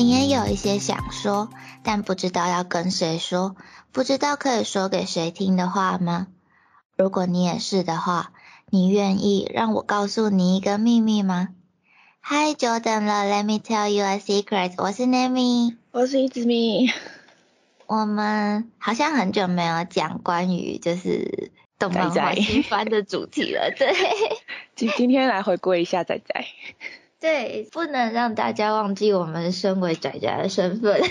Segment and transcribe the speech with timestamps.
[0.00, 1.50] 你也有一些想说，
[1.82, 3.54] 但不知道要跟谁说，
[3.92, 6.28] 不知道可以说给谁听的话吗？
[6.96, 8.32] 如果你也是的话，
[8.70, 11.50] 你愿意让我告诉你一个秘密吗
[12.22, 14.72] ？Hi Jordan 了，Let me tell you a secret。
[14.78, 16.90] 我是 Nami，我是一子咪。
[17.86, 23.94] 我们好像很久没有讲关于就是动漫化新番的主题了，对。
[24.74, 26.46] 今今天来回顾一下仔仔。
[27.20, 31.00] 对，不能让大家忘记我们身为仔仔的身份。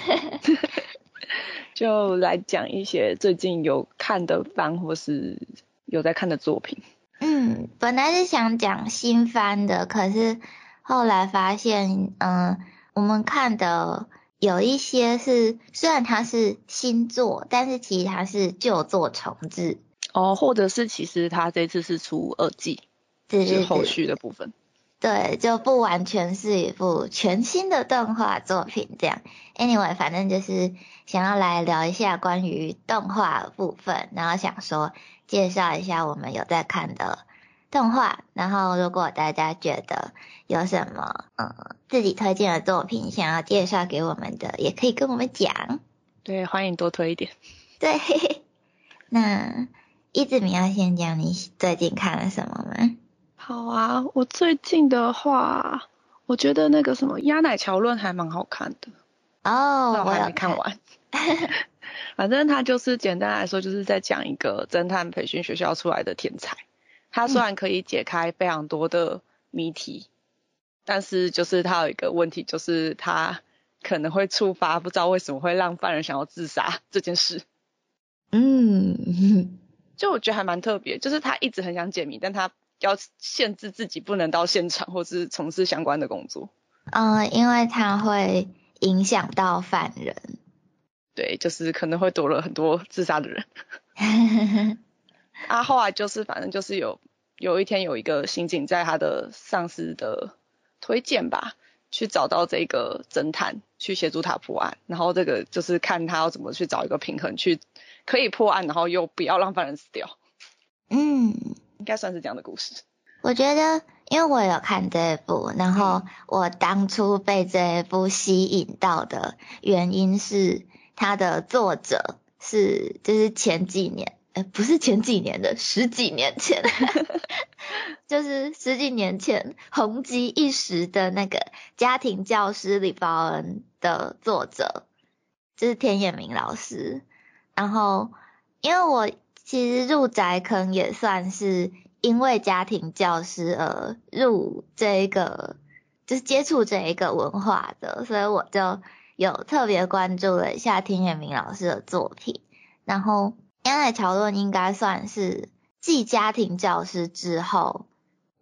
[1.76, 5.38] 就来讲一些最近有看的番或是
[5.86, 6.82] 有在看的作品。
[7.22, 10.40] 嗯，本来是想讲新番的，可是
[10.82, 12.58] 后来发现，嗯，
[12.94, 14.08] 我们看的
[14.40, 19.78] 有一些是虽然它是新作，但是其实它是旧作重置。
[20.12, 22.82] 哦，或者是其实它这次是出二季，
[23.30, 24.52] 是后续的部分。
[25.00, 29.22] 对，就不完全是一部全新的动画作品这样。
[29.56, 30.76] Anyway，反正就是
[31.06, 34.92] 想要来聊一下关于动画部分，然后想说
[35.26, 37.20] 介绍一下我们有在看的
[37.72, 38.26] 动画。
[38.34, 40.12] 然后如果大家觉得
[40.48, 41.56] 有什么嗯
[41.88, 45.80] 自己推荐的作品想要介绍给我们的，也可以跟我们讲。
[46.24, 47.32] 对，欢迎多推一点。
[47.80, 48.42] 对，
[49.08, 49.68] 那
[50.12, 52.96] 一直你要先讲你最近看了什么吗？
[53.50, 55.90] 好啊，我最近的话，
[56.28, 58.90] 我觉得那个什么《鸭奶桥论》还蛮好看的
[59.42, 60.78] 哦，我还没看完。
[62.16, 66.58] 反正他就是简单来说，就是在讲一个侦探培训学校出来的天才。
[67.10, 70.06] 他虽然可以解开非常多的谜题，
[70.86, 73.42] 但是就是他有一个问题，就是他
[73.82, 77.42] 可能会触发不知道为什么会让犯人想要自杀这件事。
[78.32, 79.58] 嗯，
[79.98, 82.52] 就我觉得还蛮特别，就是他一直很想解谜，但他。
[82.80, 86.50] 要限制自己不能到现场或是从事相关的工作。
[86.92, 88.48] 嗯，因为它会
[88.80, 90.16] 影响到犯人。
[91.14, 93.46] 对，就是可能会多了很多自杀的人。
[95.48, 97.00] 啊，后来就是反正就是有
[97.38, 100.36] 有一天有一个刑警在他的上司的
[100.80, 101.56] 推荐吧，
[101.92, 107.60] 去找到这个侦探去协助他破案，然后这个就是看他要怎么去找一个平衡，去
[108.06, 110.18] 可以破案，然后又不要让犯人死掉。
[110.90, 111.36] 嗯。
[111.90, 112.84] 应该算是这样的故事。
[113.24, 126.62] 我觉得，因为我有看这一部，然后我当初被这一部吸引到的原因是，它的作者是就是前几年，呃，不是前几年的， 十几年前，
[128.08, 131.40] 就是十几年前红极一时的那个
[131.76, 134.86] 家庭教师李宝恩的作者，
[135.58, 137.02] 就是田野明老师。
[137.56, 138.12] 然后，
[138.62, 139.10] 因为我。
[139.50, 141.72] 其实入宅坑也算是
[142.02, 145.56] 因为家庭教师而入这一个，
[146.06, 148.80] 就是接触这一个文化的，所以我就
[149.16, 152.42] 有特别关注了一下天野明老师的作品。
[152.86, 153.26] 然后
[153.64, 155.50] 《鸭奶桥论》应该算是
[155.82, 157.88] 继家庭教师之后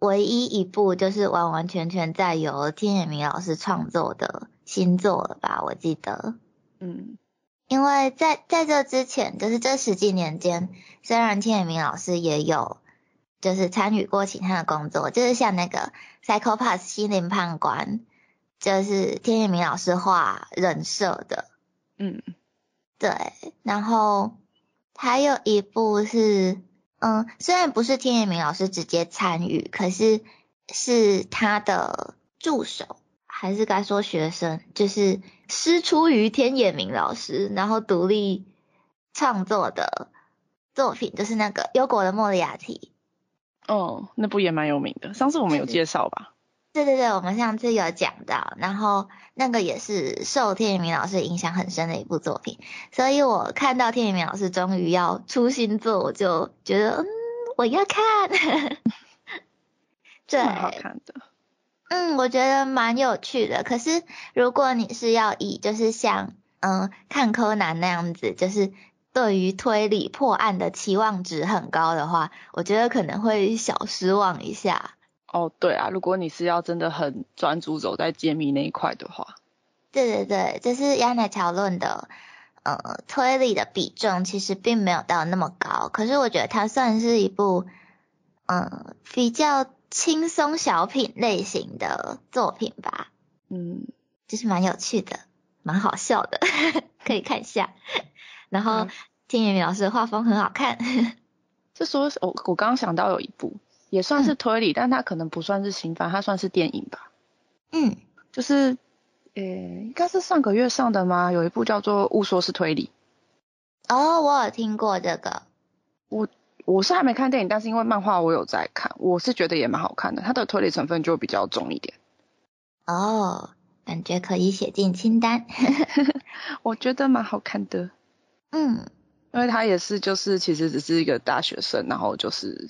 [0.00, 5.62] 唯一一部就是完完全全在由天野明老师创作的新作了吧？
[5.64, 6.34] 我记得，
[6.80, 7.16] 嗯。
[7.68, 10.70] 因为在在这之前，就是这十几年间，
[11.02, 12.78] 虽然天野明老师也有
[13.40, 15.92] 就是参与过其他的工作，就是像那个
[16.26, 18.00] 《Psycho Pass》心灵判官，
[18.58, 21.44] 就是天野明老师画人设的，
[21.98, 22.22] 嗯，
[22.98, 23.10] 对。
[23.62, 24.32] 然后
[24.96, 26.60] 还有一部是，
[27.00, 30.22] 嗯，虽然不是天野明老师直接参与，可是
[30.72, 32.96] 是他的助手。
[33.40, 38.44] 还是该说学生，就是师出于天野明老师，然后独立
[39.14, 40.08] 创作的
[40.74, 42.90] 作品，就是那个忧国的莫里亚蒂。
[43.68, 46.34] 哦，那部也蛮有名的，上次我们有介绍吧？
[46.72, 52.58] 对对对，我们上次有讲到，然后那个也是受天野明老师影响很深的一部作品，
[52.90, 57.06] 所以我看到天野明老师终于要出新作，我就觉得嗯，
[57.56, 58.30] 我要看，
[60.26, 61.14] 对，好看的。
[61.88, 63.62] 嗯，我觉得蛮有趣的。
[63.62, 64.02] 可是
[64.34, 68.72] 如果你是要以就是像嗯看柯南那样子，就是
[69.14, 74.90] 对于推理破案的期望值很高的话，我觉得可能会小失望一下。
[75.32, 79.36] 哦，对啊，如果你是要真的很专注走在揭秘那一块的话，
[79.90, 82.08] 对对对，就是亚奈桥论的
[82.64, 87.64] 呃推理的比重其实并没有到那么高，可是我觉得它算是一部
[88.44, 89.64] 嗯比较。
[89.90, 93.08] 轻松小品类型的作品吧，
[93.48, 93.86] 嗯，
[94.26, 95.20] 就是蛮有趣的，
[95.62, 96.38] 蛮好笑的，
[97.04, 97.74] 可以看一下。
[98.48, 98.86] 然后
[99.28, 100.78] 天野明老师的画风很好看。
[101.74, 103.54] 这说，我我刚刚想到有一部
[103.88, 107.10] 也算是推理，但它可能不算是新番，它算是电影吧。
[107.70, 107.96] 嗯，
[108.32, 108.76] 就是
[109.34, 111.30] 呃，应该是上个月上的吗？
[111.32, 112.90] 有一部叫做《误说是推理》。
[113.94, 115.42] 哦，我有听过这个。
[116.08, 116.26] 我
[116.68, 120.20] 我是还没看电影，但是因为漫画我有在看，我是觉得也蛮好看的。
[120.20, 121.94] 它的推理成分就比较重一点。
[122.84, 123.48] 哦，
[123.86, 125.46] 感觉可以写进清单。
[126.62, 127.88] 我觉得蛮好看的。
[128.50, 128.84] 嗯，
[129.32, 132.68] 因为他也是就是其实只是一个大学生，然后就是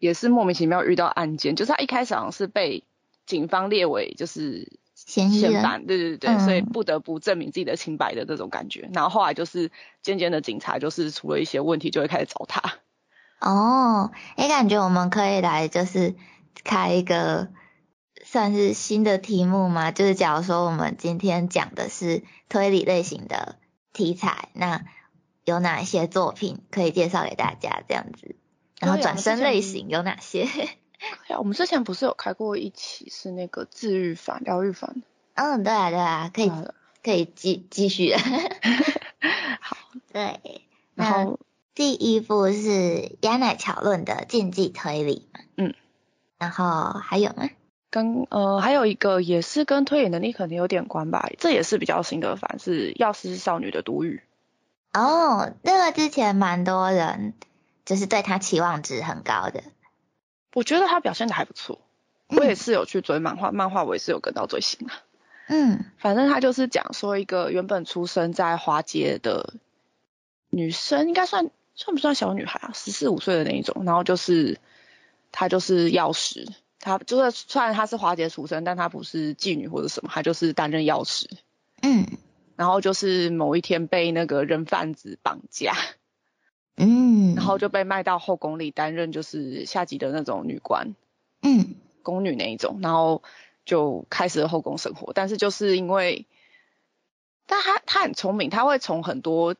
[0.00, 2.82] 也是莫名其妙遇到案件，就是他一开始好像是被
[3.24, 8.90] 警方列为就是嫌疑人，对对对，所以不得不证明自己的清白的那种感觉。
[8.92, 9.70] 然后后来就是
[10.02, 12.78] 渐渐的警察就是出了一些问题，就会开始找他。
[13.40, 16.14] 哦，哎，感觉我们可以来就是
[16.64, 17.48] 开一个
[18.24, 23.56] 算是新的题目嘛，就是假如说我们今天讲的是推理类型的。
[23.92, 24.84] 题材那
[25.46, 27.82] 有哪一些作品可以介绍给大家？
[27.88, 28.36] 这样子，
[28.78, 30.46] 然后转身类型有哪些？
[31.38, 34.92] 我们之前不是有开过一期是那个治愈法、疗愈法？
[35.32, 36.52] 嗯，对啊，对啊，可以
[37.02, 38.12] 可以继继续。
[39.62, 39.78] 好，
[40.12, 40.66] 对。
[40.94, 41.40] 然后
[41.76, 45.74] 第一部是亚乃巧论的竞技推理嗯。
[46.38, 47.48] 然后还有吗？
[47.88, 54.22] 跟呃还有一个也是跟推理能力可能有点关吧，这也是比较新的番，是药师少女的独语。
[54.92, 57.34] 哦，那个之前蛮多人
[57.84, 59.62] 就是对他期望值很高的。
[60.54, 61.80] 我觉得他表现的还不错，
[62.28, 64.92] 我也是有去追漫画，漫画我也是有跟到最新的。
[65.48, 69.54] 嗯，反正他就是讲说一个原本出生在华街的
[70.50, 72.72] 女生，应该算算不算小女孩啊？
[72.74, 74.58] 十四五岁的那一种，然后就是
[75.30, 76.48] 她就是药师。
[76.80, 81.28] 她就是虽然她是华姐出身，但她不是妓女或者什么，她就是担任药师。
[81.82, 82.06] 嗯，
[82.56, 85.74] 然后就是某一天被那个人贩子绑架，
[86.76, 90.94] 嗯，然后就被卖到后宫里担任就是下级的那种女官，
[91.42, 93.22] 嗯，宫女那一种，然后
[93.66, 95.12] 就开始了后宫生活。
[95.12, 96.26] 但是就是因为，
[97.46, 99.54] 但她她很聪明，她会从很多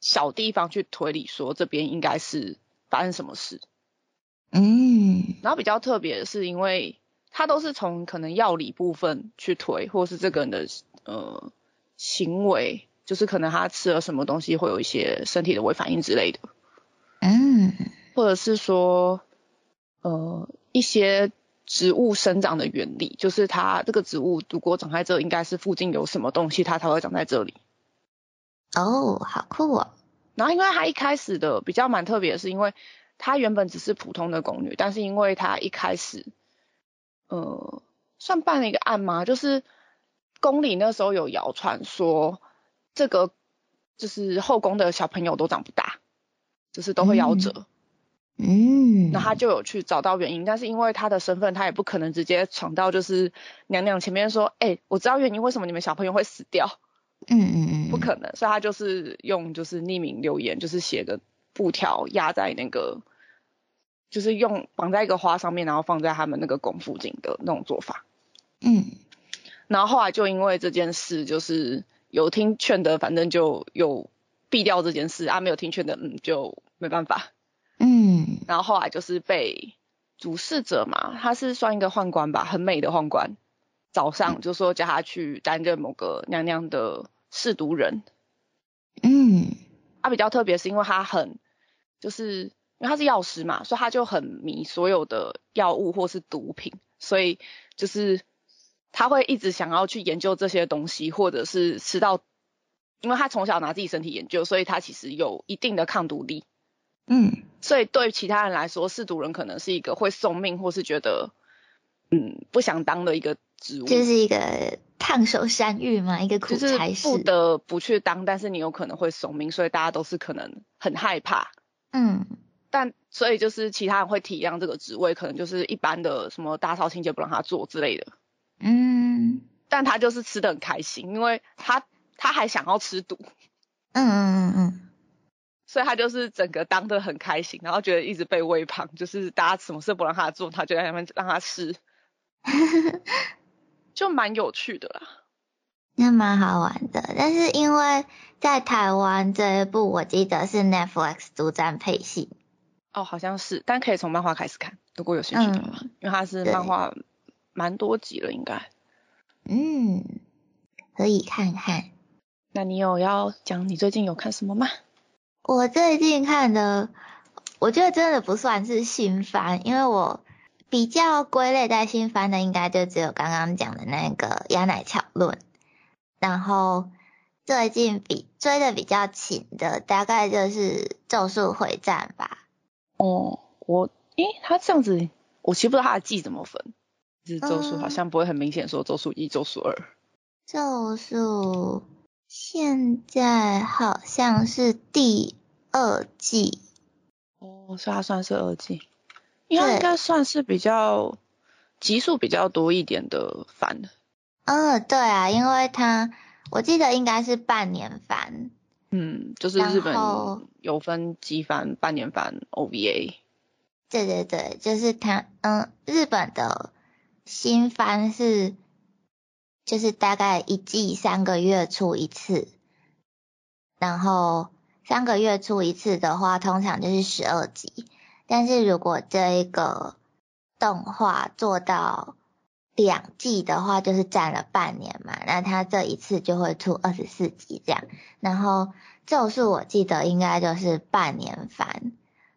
[0.00, 2.56] 小地方去推理，说这边应该是
[2.88, 3.60] 发生什么事。
[4.50, 6.96] 嗯，然后比较特别的是，因为
[7.30, 10.66] 他都是从可能药理部分去推，或是这个人的
[11.04, 11.52] 呃
[11.96, 16.38] 行为，就是可能他吃了什么东西会有一些身体的微反应之类的，
[17.20, 17.74] 嗯，
[18.14, 19.20] 或者是说
[20.00, 21.30] 呃一些
[21.66, 27.54] 植物生长的原理，就是它这个植物如果长在这，应该是附近有什么东西，它才会长在这里。
[28.74, 29.88] 哦，好酷哦！
[30.34, 32.74] 然后因为他一开始的比较蛮特别的是，因为。
[33.20, 36.24] 她原本只是普通的宫女，但是因为她一开始，
[37.26, 37.82] 呃，
[38.20, 39.24] 算办了一个案吗？
[39.24, 39.64] 就是
[40.38, 42.40] 宫里那时候有谣传说，
[42.94, 43.32] 这个
[43.96, 45.98] 就是后宫的小朋友都长不大，
[46.70, 47.66] 就是都会夭折。
[48.36, 49.10] 嗯。
[49.10, 53.32] 那他就有去找到原因，但是因为他的身份，他也不可能直接闯到就是
[53.66, 56.78] 娘娘前面说，哎，我知道原因，为什么你们小朋友会死掉？
[57.26, 57.90] 嗯嗯嗯。
[57.90, 61.20] 不可能，所以他就是用就是匿名留言，就是写个。
[61.54, 63.00] 布条压在那个，
[64.10, 68.04] 就是用绑在一个花上面，然后放在他们那个宫附近的那种做法。
[68.60, 68.92] 嗯，
[69.66, 74.08] 然后后来就因为这件事，就是有听劝的，反正就有
[74.50, 77.32] 避掉这件事啊；没有听劝的，嗯，就没办法。
[77.80, 79.74] 嗯，然后后来就是被
[80.16, 83.36] 主事者嘛，他是算一个宦官吧，很美的宦官，
[83.92, 88.02] 早上就说叫他去担任某个娘娘的试读人。
[89.02, 89.52] 嗯，
[90.02, 91.38] 他比较特别是因为他很。
[92.00, 97.40] 就是因为他是药师嘛，所以他就很迷所有的药物或是毒品，所以
[97.74, 98.20] 就是
[98.92, 102.20] 他会一直想要去研究这些东西，或者是吃到，
[103.00, 106.44] 因为他从小拿自己身体研究，所以他其实有一定的抗毒力。
[107.08, 111.32] 嗯，所以对其他人来说，试毒人可能是一个会送命，或是觉得
[112.12, 113.86] 嗯不想当的一个职务。
[113.86, 117.08] 这是一个烫手山芋嘛，一个苦差事。
[117.08, 121.50] 不得不去当，但是你有可能会送命，所以大家都是可能很害怕。
[121.92, 122.26] 嗯，
[122.70, 128.06] 但所以就是其他人会体谅这个职位，可能就是一般的什么打扫清洁不让他做之类的。
[128.60, 131.84] 嗯，但他就是吃的很开心，因为他
[132.16, 133.18] 他还想要吃毒。
[133.92, 134.80] 嗯嗯嗯嗯。
[135.70, 141.74] 所以他就是整个当的很开心，然后觉得一直被喂胖，就是大家什么事不让他做，他就在那边让他吃，
[143.98, 145.02] 就蛮有趣的啦。
[145.96, 148.06] 那蛮好玩的，但是因为
[148.38, 152.30] 在台湾这一部，我记得是 Netflix 独占配信。
[152.92, 156.94] 哦，好像是，但可以从漫画开始看，如果有兴趣的话，因为它是漫画
[157.52, 158.70] 蛮多集了，应该。
[159.42, 160.04] 嗯，
[160.96, 161.86] 可以看看。
[162.52, 164.68] 那你有要讲你最近有看什么吗？
[165.42, 166.88] 我最近看的，
[167.58, 170.20] 我觉得真的不算是新番，因为我
[170.70, 175.30] 比较归类在新番的，应该就只有刚刚讲的那个《鸭奶巧论》。
[176.18, 176.90] 然后
[177.46, 182.46] 最近比追的比较勤的，大概就是《咒术回战》吧。
[182.96, 185.08] 哦，我，诶，他这样子，
[185.42, 186.74] 我其实不知道他的季怎么分。
[187.24, 189.74] 就是咒术好像不会很明显说咒术一、咒术二。
[190.46, 191.82] 咒术
[192.26, 195.34] 现在好像是第
[195.70, 196.58] 二季。
[197.38, 198.87] 哦，所以它算是二季，
[199.48, 201.18] 因为应该算是比较
[201.80, 203.82] 集数比较多一点的番。
[204.44, 206.10] 嗯，对啊，因为它
[206.50, 208.50] 我记得应该是半年番。
[208.90, 209.94] 嗯，就是日本
[210.60, 213.14] 有分季番、半年番、OVA。
[213.90, 216.72] 对对对，就是它，嗯，日本的
[217.24, 218.54] 新番是
[219.64, 222.48] 就是大概一季三个月出一次，
[223.78, 224.48] 然后
[224.86, 227.84] 三个月出一次的话，通常就是十二集。
[228.28, 229.96] 但是如果这一个
[230.60, 232.14] 动画做到
[232.76, 237.82] 两季的话，就是占了半年嘛，那它这一次就会出二十四集这样。
[238.20, 238.68] 然后
[239.06, 241.92] 咒术我记得应该就是半年番，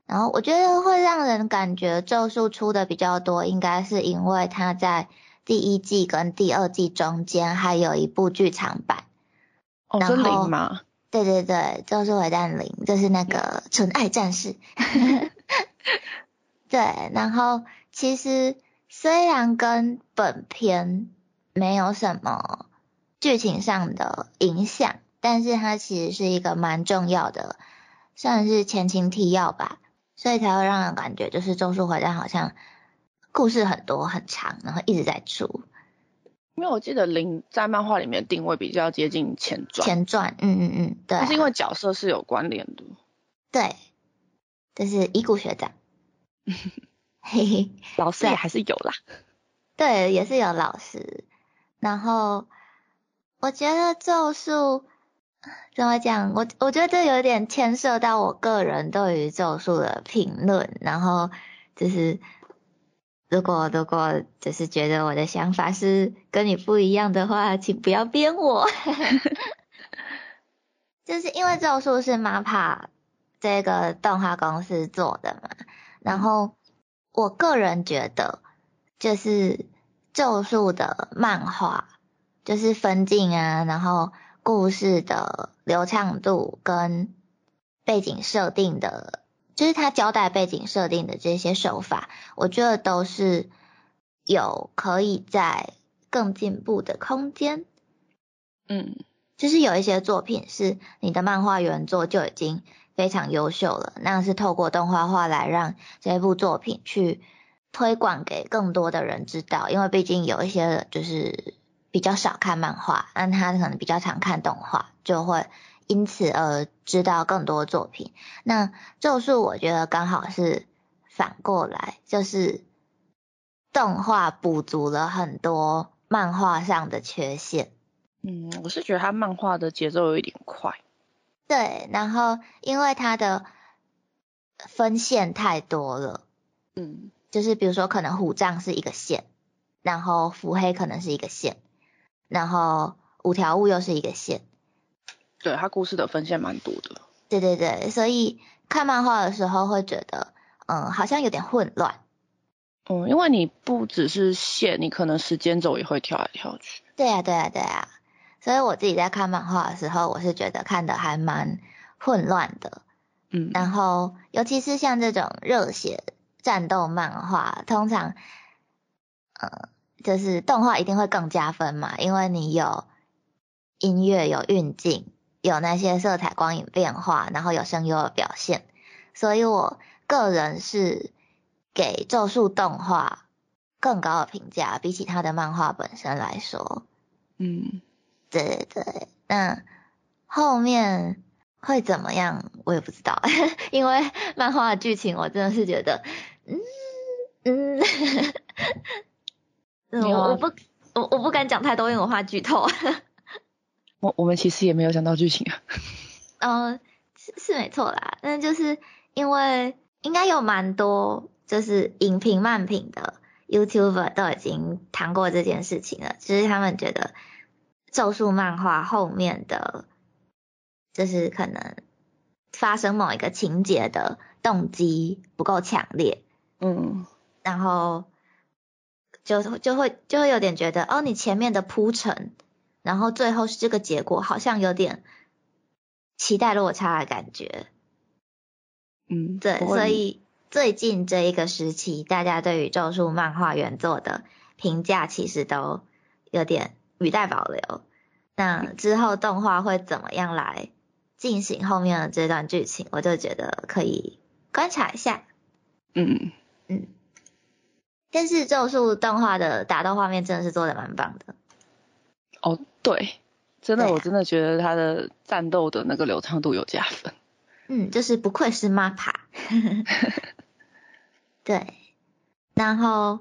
[0.06, 5.10] 然后我觉得会让人感觉咒术出的比较多，应该是因为它在
[5.44, 9.04] 第一季跟第二季中间还有一部剧场版。
[9.90, 10.82] 哦，是零吗？
[11.10, 14.56] 对对对，咒术回战零，就是那个纯爱战士。
[16.70, 18.56] 对，然后其实。
[18.94, 21.10] 虽然跟本片
[21.54, 22.66] 没有什么
[23.22, 27.56] 剧情上的影响，但是它其实是一个蛮重要的，
[28.18, 29.80] 算是前情提要吧，
[30.18, 32.52] 所以才会让人感觉就是《咒术回战》好像
[33.32, 35.64] 故事很多很长，然后一直在出。
[36.56, 41.18] 因为我记得零在漫画里面定位比较接近前传，前传，嗯嗯嗯，对。
[41.18, 42.84] 但是因为角色是有关联的。
[43.52, 43.74] 对，
[44.76, 45.72] 这是伊谷学长。
[47.24, 48.94] 嘿嘿，老师也还是有啦。
[49.78, 51.26] 对，也是有老师。
[51.80, 52.48] 然后
[53.40, 54.86] 我觉得咒术
[55.76, 56.34] 怎么讲？
[56.34, 60.78] 我我觉得这有点牵涉到我个人对于咒术的评论。
[60.82, 61.30] 然后
[61.76, 62.20] 就是
[63.30, 68.68] 如果如果就是觉得我的想法是跟你不一样的话，请不要编我。
[71.06, 72.86] 就是因为咒术是 MAPA
[73.42, 75.50] 这个动画公司做的嘛，
[76.00, 76.56] 然后。
[77.14, 78.40] 我个人觉得，
[78.98, 79.66] 就是
[80.14, 81.90] 咒术的漫画，
[82.46, 87.14] 就是分镜啊，然后故事的流畅度跟
[87.84, 89.24] 背景设定的，
[89.56, 92.08] 就是他交代背景设定的这些手法，
[92.38, 93.50] 我觉得都是
[94.24, 95.74] 有可以在
[96.10, 97.66] 更进步的空间。
[98.70, 98.96] 嗯，
[99.42, 102.62] 就是有一些作品是你的漫画原作就已经。
[102.94, 107.22] 非常优秀了，那是透过动画化来让这部作品去
[107.72, 111.56] 推广给更多的人知道，因为毕竟有一些就是
[111.90, 115.48] 比较少看漫画，那他可能比较常看动画，就会
[115.88, 118.14] 因此而知道更多作品。
[118.44, 120.68] 那咒术我觉得刚好是
[121.10, 122.66] 反过来，就是
[123.72, 127.72] 动画补足了很多漫画上的缺陷。
[128.24, 130.80] 嗯，我是觉得他漫画的节奏有一点快。
[131.48, 133.46] 对，然后因为他的
[134.58, 136.22] 分线太多了，
[136.76, 139.26] 嗯，就是比如说可能虎杖是一个线，
[139.82, 141.58] 然后伏黑可能是一个线，
[142.28, 144.42] 然后五条悟又是一个线，
[145.42, 147.02] 对，他故事的分线蛮多的。
[147.28, 150.34] 对对对，所以看漫画的时候会觉得，
[150.68, 152.02] 嗯，好像有点混乱。
[152.88, 156.84] 嗯，因为你不只是线，你可能时间轴也会跳来跳去。
[156.96, 157.90] 对呀，对呀，对呀。
[158.42, 161.60] 所以我自己在看漫画的时候，我是觉得看的还蛮
[162.00, 162.82] 混乱的，
[163.30, 166.04] 嗯，然后尤其是像这种热血
[166.42, 168.16] 战斗漫画，通常，
[169.40, 169.70] 呃，
[170.04, 172.86] 就是动画一定会更加分嘛，因为你有
[173.78, 178.66] 音乐、有运镜、有那些色彩光影变化，然后有声优的表现，
[179.14, 181.12] 所以我个人是
[181.76, 183.26] 给咒术动画
[183.80, 186.82] 更高的评价，比起它的漫画本身来说，
[187.38, 187.82] 嗯。
[188.32, 189.62] 对对，那
[190.26, 191.22] 后面
[191.60, 192.50] 会怎么样？
[192.66, 193.22] 我也不知道，
[193.72, 196.02] 因为漫画的剧情我真的是觉得，
[197.44, 197.80] 嗯
[199.92, 200.52] 嗯， 我我不
[200.96, 202.68] 我我不敢讲太多，因为我怕剧透。
[204.00, 205.62] 我我们其实也没有讲到剧情啊。
[206.40, 206.80] 嗯，
[207.18, 208.80] 是是没错啦，那就是
[209.14, 213.16] 因为应该有蛮多就是影评漫评的
[213.48, 217.14] YouTuber 都已经谈过这件事情了，只是他们觉得。
[217.92, 219.86] 咒术漫画后面的，
[220.94, 221.76] 就是可能
[222.52, 226.24] 发生某一个情节的动机不够强烈，
[226.60, 227.06] 嗯，
[227.44, 228.06] 然后
[229.24, 232.32] 就就会就会有点觉得，哦，你前面的铺陈
[232.82, 235.04] 然后最后是这个结果，好像有点
[236.18, 237.68] 期待落差的感觉。
[239.10, 244.24] 嗯，对，所以最近这一个时期，大家对于咒术漫画原作的
[244.56, 245.82] 评价其实都
[246.32, 247.82] 有点语带保留。
[248.36, 250.70] 那之后动画会怎么样来
[251.18, 254.20] 进行后面的这段剧情，我就觉得可以
[254.54, 255.24] 观察一下。
[255.94, 256.32] 嗯
[256.68, 256.88] 嗯，
[258.12, 261.36] 但是咒术动画的打斗画面真的是做的蛮棒的。
[262.42, 263.20] 哦，对，
[263.62, 267.14] 真的，啊我真的觉得他的战斗的那个流畅度有加分。
[267.68, 269.14] 嗯，就是不愧是 MAPA。
[271.44, 271.74] 对，
[272.54, 273.20] 然后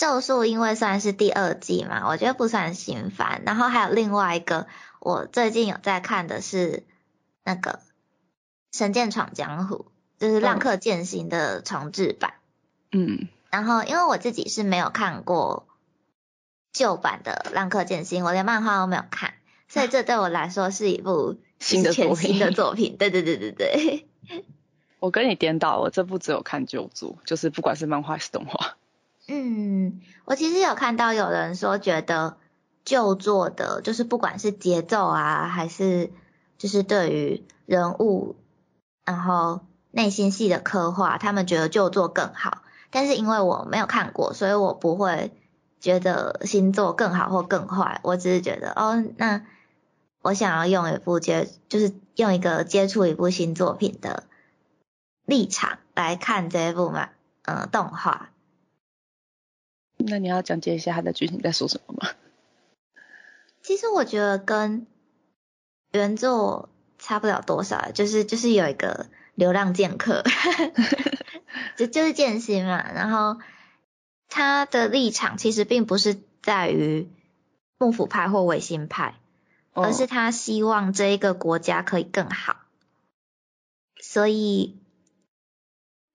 [0.00, 3.42] 咒术因为算是第二季嘛，我觉得不算新番。
[3.44, 4.66] 然后还有另外一个，
[4.98, 6.84] 我最近有在看的是
[7.44, 7.72] 那个
[8.72, 9.84] 《神剑闯江湖》，
[10.18, 12.32] 就是《浪客剑心》的重制版。
[12.92, 15.66] 嗯然后因为我自己是没有看过
[16.72, 19.34] 旧版的《浪客剑心》，我连漫画都没有看，
[19.68, 22.96] 所以这对我来说是一部新的全新的作品。
[22.96, 24.08] 对对对对对。
[24.98, 28.78] 我跟你颠倒，我这部只有看旧作，就是不管是漫画还是动画。
[29.32, 32.36] 嗯，我其实有看到有人说觉得
[32.84, 36.10] 旧作的，就是不管是节奏啊，还是
[36.58, 38.34] 就是对于人物，
[39.04, 39.60] 然后
[39.92, 42.62] 内心戏的刻画，他们觉得旧作更好。
[42.90, 45.30] 但是因为我没有看过，所以我不会
[45.78, 48.00] 觉得新作更好或更坏。
[48.02, 49.46] 我只是觉得，哦，那
[50.22, 54.24] 我想要用一部接，就是用一个接触一部新作品的
[55.24, 57.10] 立场来看这一部嘛，
[57.44, 58.29] 嗯、动画。
[60.06, 62.10] 那你要讲解一下它的剧情在说什么吗？
[63.62, 64.86] 其实我觉得跟
[65.92, 70.24] 原作差不了多少，就是就是有一个流浪剑客，
[71.76, 72.90] 就就是剑心嘛。
[72.92, 73.40] 然后
[74.28, 77.08] 他的立场其实并不是在于
[77.78, 79.14] 幕府派或维新派，
[79.72, 82.56] 而哦是他希望这一个国家可以更好。
[84.02, 84.79] 所以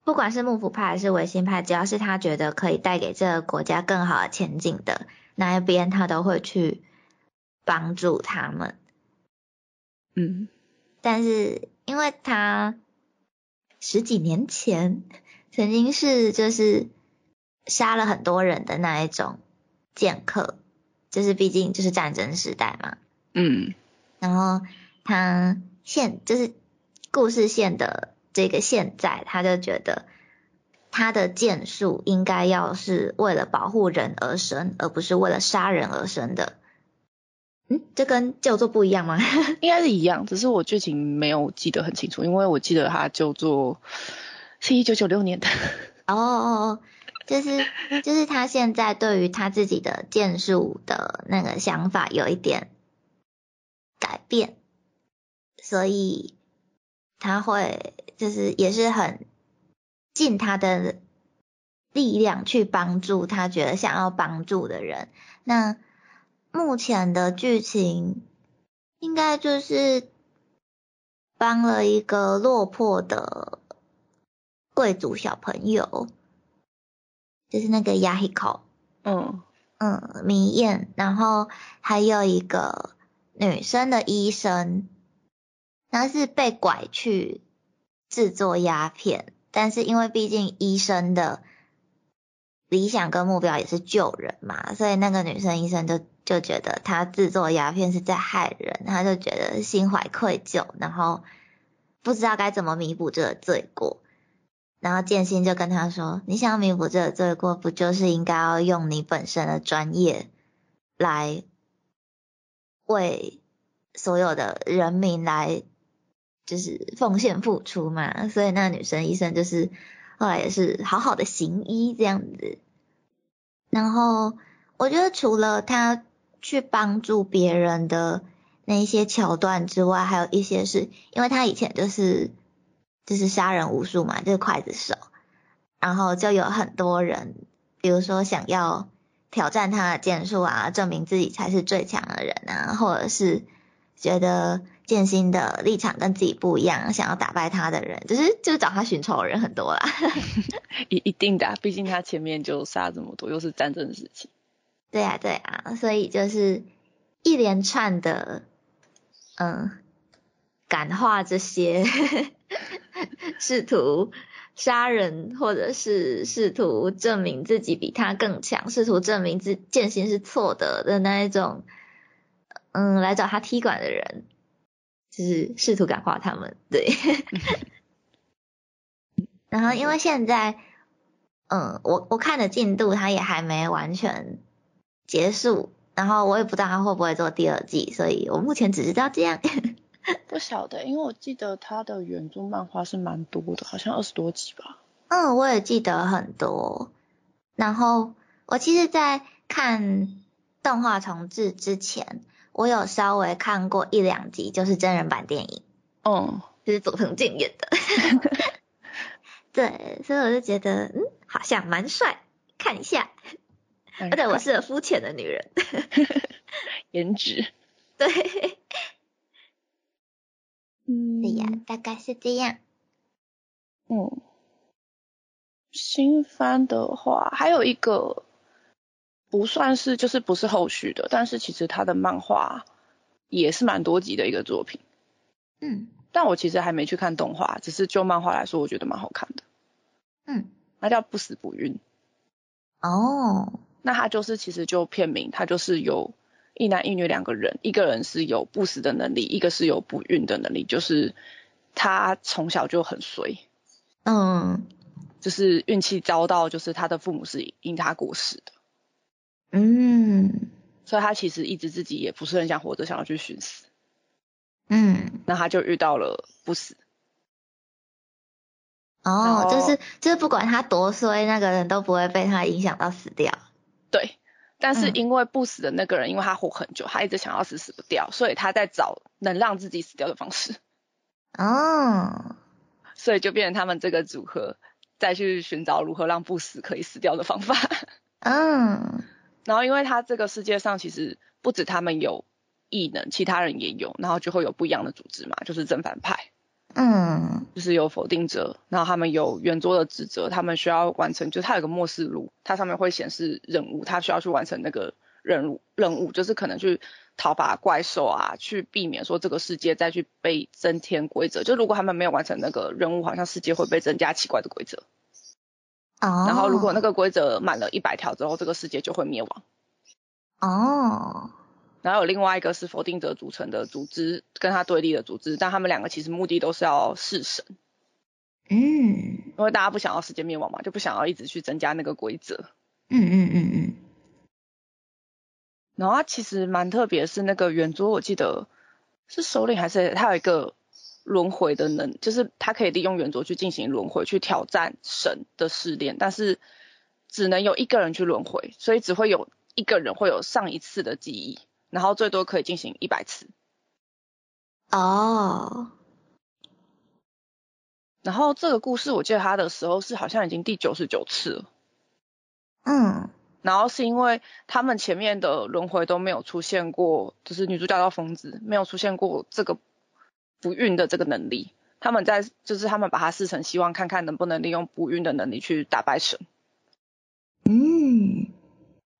[0.06, 6.84] 不管是幕府派还是维新派，只要是他觉得可以带给这个国家更好的前景的那一边，他都会去
[7.64, 8.78] 帮助他们。
[10.14, 10.46] 嗯
[11.00, 12.76] 但是因为他
[13.80, 15.02] 十几年前
[15.50, 16.86] 曾经是就是
[17.66, 19.40] 杀了很多人的那一种
[19.96, 20.56] 剑客，
[21.10, 22.96] 就是毕竟就是战争时代嘛。
[23.34, 23.74] 嗯
[24.20, 24.64] 然后
[25.02, 26.54] 他现就是
[27.10, 30.04] 故事线的这个现在，他就觉得
[30.90, 36.58] 他的剑术应该要是为了保护人而生，而不是为了杀人而生的。
[37.70, 39.16] 嗯，这跟旧作不一样吗？
[39.62, 43.80] 应该是一样，只是我剧情没有记得很清楚，因为我记得他旧作
[44.60, 45.48] 是一九九六年的。
[46.06, 46.80] 哦哦哦，
[47.26, 47.64] 就是
[48.02, 52.68] 就是他现在对于他自己的剑术的那个想法有一点
[53.98, 54.58] 改变，
[55.62, 56.34] 所以
[57.18, 59.26] 他会就是也是很
[60.14, 61.00] 尽他的
[61.92, 65.08] 力量去帮助他觉得想要帮助的人。
[65.44, 65.76] 那
[66.52, 68.22] 目前的剧情
[68.98, 70.08] 应该就是
[71.38, 73.58] 帮了一个落魄的
[74.72, 76.08] 贵族小朋友，
[77.50, 78.60] 就是那个 Yahiko，
[79.02, 79.42] 嗯
[79.78, 81.48] 嗯，明艳，然后
[81.82, 82.94] 还有一个
[83.34, 84.88] 女生的医生，
[85.90, 87.42] 那是被拐去
[88.08, 91.42] 制作鸦片，但是因为毕竟医生的
[92.68, 101.22] 理想跟目标也是救人嘛，所以那个女生医生就就觉得她制作鸦片是在害人，她就觉得心怀愧疚，然后
[102.02, 104.02] 不知道该怎么弥补这个罪过。
[104.78, 110.30] 然后剑心就跟他说：“你想要弥补这个罪过，不就是应该要用你本身的专业
[110.98, 111.42] 来
[112.84, 113.40] 为
[113.94, 115.62] 所有的人民来
[116.46, 119.68] 就是奉献付出嘛？”所以那女生医生就是
[120.18, 122.58] 后来也是好好的行医这样子。
[123.68, 124.38] 然后
[124.78, 126.02] 我觉得除了他
[126.40, 128.22] 去帮助别人的
[128.64, 132.30] 那一些桥段之外，还有一些是因为他以前就是。
[133.08, 134.96] 就是杀人无数嘛，就是刽子手，
[135.78, 137.36] 然后就有很多人，
[137.80, 138.88] 比如说想要
[139.30, 143.44] 挑战他的剑术啊，证明自己才是最强的人啊，或者是
[143.96, 149.80] 觉得剑心的立场跟自己不一样，想要打败他的人，就是就是找他寻仇的人很多啦。
[150.88, 154.28] 一一定的啊、毕竟他前面就杀这么多，又是战争时期。
[154.90, 156.62] 对啊，对啊，所以就是
[157.22, 158.42] 一连串的，
[159.36, 159.70] 嗯，
[160.68, 161.84] 感化这些
[163.40, 164.12] 试图
[164.54, 171.64] 杀人，或者是试图证明自己比他更强，试图证明自剑心是错的的那一种
[172.76, 174.24] 嗯来找他踢馆的人，
[175.10, 176.86] 就是试图感化他们，对。
[179.48, 180.58] 然后因为现在，
[181.48, 184.40] 嗯，我我看的进度他也还没完全
[185.06, 189.40] 结束，然后我也不知道他会不会做第二季，所以我目前只知道这样。
[190.28, 194.76] 不晓得，因为我记得他的原著漫画是蛮多的，好像二十多集吧。
[195.08, 196.92] 嗯，我也记得很多。
[197.54, 198.12] 然后
[198.44, 200.20] 我其实，在看
[200.62, 202.20] 动画重置之前，
[202.56, 205.62] 我有稍微看过一两集，就是真人版电影。
[206.02, 207.68] 哦，就是佐藤健演的。
[209.52, 212.22] 对，所以我就觉得，嗯，好像蛮帅，
[212.56, 213.10] 看一下。
[213.98, 215.50] 而且我是个肤浅的女人。
[216.92, 217.46] 颜值。
[217.98, 218.08] 对。
[220.86, 221.20] 嗯。
[221.20, 222.56] 对呀，大概是这样。
[223.88, 224.22] 嗯。
[225.72, 228.24] 新番的话，还有一个
[229.30, 232.64] 不算是，就是不是后续的，但是其实他的漫画
[233.28, 234.80] 也是蛮多集的一个作品。
[235.60, 239.42] 嗯，但我其实还没去看动画，只是就漫画来说，我觉得蛮好看的。
[240.26, 240.46] 嗯，
[240.80, 241.78] 那叫不死不孕。
[242.80, 246.12] 哦，那他就是其实就片名，他就是有
[246.54, 251.14] 一男一女两个人，一个人是有不死的能力，一个是有不孕的能力，就是
[251.74, 253.38] 他从小就很衰。
[254.04, 254.66] 嗯。
[255.18, 258.52] 就是运气遭到，就是他的父母是因他过世的，
[259.50, 260.50] 嗯，
[260.84, 263.64] 所以他其实一直自己也不是很想活着，想要去寻死，
[264.68, 266.76] 嗯，那他就遇到了不死，
[269.02, 273.32] 哦，就是就是不管他多衰，那个人都不会被他影响到死掉，
[273.90, 274.18] 对，
[274.58, 280.54] 但是因为不死的那个人，因为他活很久，他一直想要死死不掉，所以他在找能让自己死掉的方式，
[281.38, 282.36] 哦，
[282.94, 284.56] 所以就变成他们这个组合。
[284.98, 287.54] 再去寻找如何让不死可以死掉的方法。
[288.20, 289.04] 嗯，
[289.46, 292.24] 然后因为他这个世界上其实不止他们有
[292.68, 296.32] 异能，其他人也有，然后就会有不一样的组织嘛，就是正反派。
[296.74, 306.80] 嗯，就是有否定者，然后他们有圆桌的职责，他们需要完成，就是他有个末世录，它上面会显示任务，他需要去完成那个任务，任务就是可能去
[307.16, 311.44] 讨伐怪兽啊，去避免说这个世界再去被增添规则。
[311.44, 314.82] 就如果他们没有完成那个任务，好像世界会被增加奇怪的规则。
[316.00, 316.24] 哦。
[316.26, 319.42] 然后如果那个规则满了一百条之后，这个世界就会灭亡。
[320.40, 321.30] 哦。
[321.82, 327.44] 然后有另外一个是否定者组成的组织，跟他对立的组织，但他们两个其实目的都是要弑神。
[328.48, 329.22] 嗯。
[329.38, 332.46] 因为大家不想要世界灭亡嘛，就不想要一直去增加那个规则。
[332.88, 333.74] 嗯嗯嗯嗯。
[335.76, 338.48] 然后他其实蛮特别，是那个圆桌，我记得
[339.08, 340.54] 是首领还是他有一个
[341.06, 346.40] 轮回的能，就是他可以利用圆桌去进行轮回，去挑战神的试炼，但是
[347.08, 351.38] 只能有一个人去轮回，所以只会有一个人会有上一次的记忆，
[351.70, 353.28] 然后最多可以进行一百次。
[354.72, 355.70] 哦。
[358.02, 361.50] 然后这个故事我记得他的时候是好像已经第九十九次了。
[362.64, 363.10] 嗯。
[363.42, 369.56] 然后是因为他们前面的轮回都没有出现过，就是女主角叫疯子，没有出现过这个
[370.46, 371.50] 不孕的这个能力。
[371.80, 376.20] 他们在就是他们把它试成，希望看看能不能利用不孕的能力去打败神。
[377.44, 378.28] 嗯，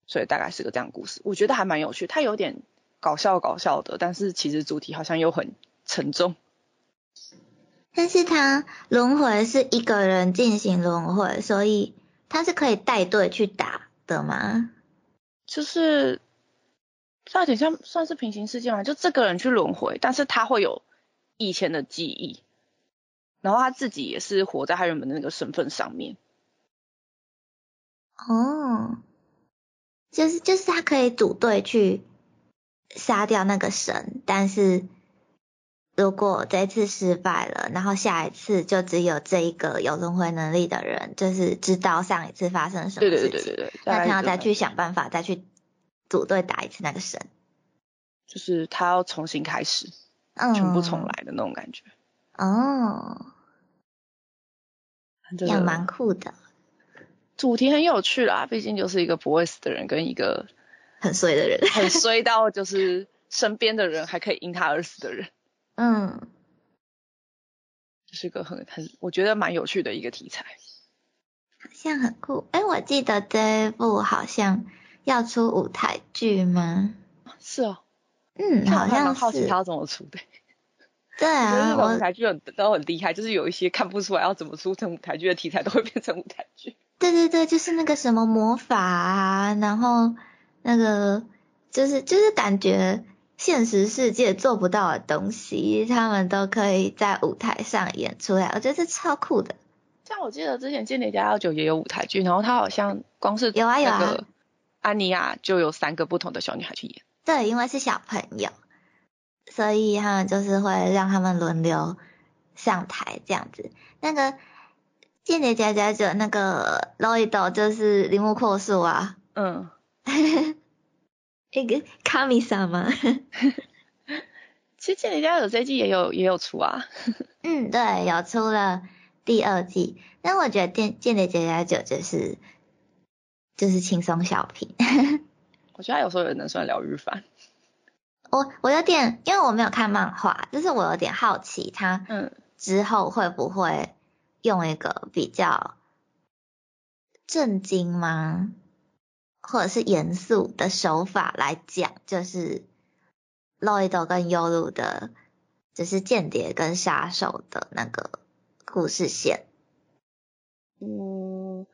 [0.06, 2.06] 所以大概是个这样故事，我觉得还蛮有趣。
[2.06, 2.62] 它有点
[2.98, 5.52] 搞笑搞笑的，但是其实主题好像又很
[5.84, 6.34] 沉重。
[7.94, 11.94] 但是他轮回是一个人进行轮回，所以
[12.28, 13.82] 他是可以带队去打。
[14.06, 14.70] 的吗？
[15.46, 16.20] 就是
[17.34, 20.82] 有点像算是平行世界嘛，就这个人去轮回，但是他会有
[21.36, 22.42] 以前的记忆，
[23.40, 26.16] 然后他自己也是活在他原本的那个身份上面。
[28.28, 28.98] 哦，
[30.10, 32.02] 就是就是他可以组队去
[32.94, 34.84] 杀掉那个神，但是。
[35.98, 45.42] 如果这次失败了，然后下一次就只有这一个有轮回能力的人，就是知道上一次发生什么事情，对对对对对，那他要再去想办法再去
[46.10, 47.26] 组队打一次那个神，
[48.26, 49.90] 就是他要重新开始，
[50.36, 51.82] 全部重来的那种感觉。
[52.34, 53.32] 哦，
[55.46, 56.34] 也蛮酷的，
[57.36, 60.46] 主题很有趣啦，毕竟就是一个不会死的人跟一个
[61.00, 65.28] 很衰的人，很衰 到就是身边的人还可以因他而死的人。
[65.76, 66.28] 嗯，
[68.06, 70.44] 这是个很很我觉得蛮有趣的一个题材，
[71.58, 72.46] 好像很酷。
[72.52, 74.66] 哎，我记得这部好像
[75.04, 76.94] 要出舞台剧吗？
[77.40, 77.78] 是哦，
[78.38, 79.20] 嗯，好像是。
[79.20, 80.18] 好奇他要怎么出的？
[81.18, 86.76] 对啊， 舞台剧很都很厉害，就是有一些看不出来要怎么出成舞台剧的题材，都会变成舞台剧。
[86.98, 90.14] 对对对，就是那个什么魔法啊，然后
[90.62, 91.24] 那个
[91.70, 93.04] 就是就是感觉。
[93.38, 99.54] 现实世界做不到的东西，他们都可以在舞台上演出来，我觉得这超酷的。
[100.04, 104.24] 像我记得之前《间谍家酒》也有舞台剧，然后他好像光是有啊有啊，
[104.80, 107.02] 安妮亚就有三个不同的小女孩去演。
[107.26, 108.48] 对，因为是小朋友，
[109.52, 111.98] 所以他们就是会让他们轮流
[112.54, 113.70] 上台这样子。
[114.00, 114.32] 那个
[115.24, 119.16] 《间谍家家酒》那个 Lloyd 就是铃木阔树啊。
[119.34, 119.68] 嗯。
[121.50, 122.88] 一个卡米萨吗？
[124.78, 126.84] 其实《间谍家有》这季也有也有出啊。
[127.42, 128.82] 嗯，对，有出了。
[129.24, 132.38] 第二季，但我觉得《间间谍家家酒》就是
[133.56, 134.76] 就是轻松小品。
[135.76, 137.24] 我觉得有时候也能算疗愈番。
[138.30, 143.94] 我我有点，因为我没有看漫画，就是我有点好奇，他嗯之后会不会
[144.42, 145.76] 用一个比较
[147.26, 148.52] 震惊吗，
[149.40, 152.64] 或者是严肃的手法来讲，就是
[153.58, 155.10] 洛伊多跟优鲁的，
[155.74, 158.10] 就是间谍跟杀手的那个。
[158.68, 159.46] 故事线，
[160.80, 161.66] 嗯，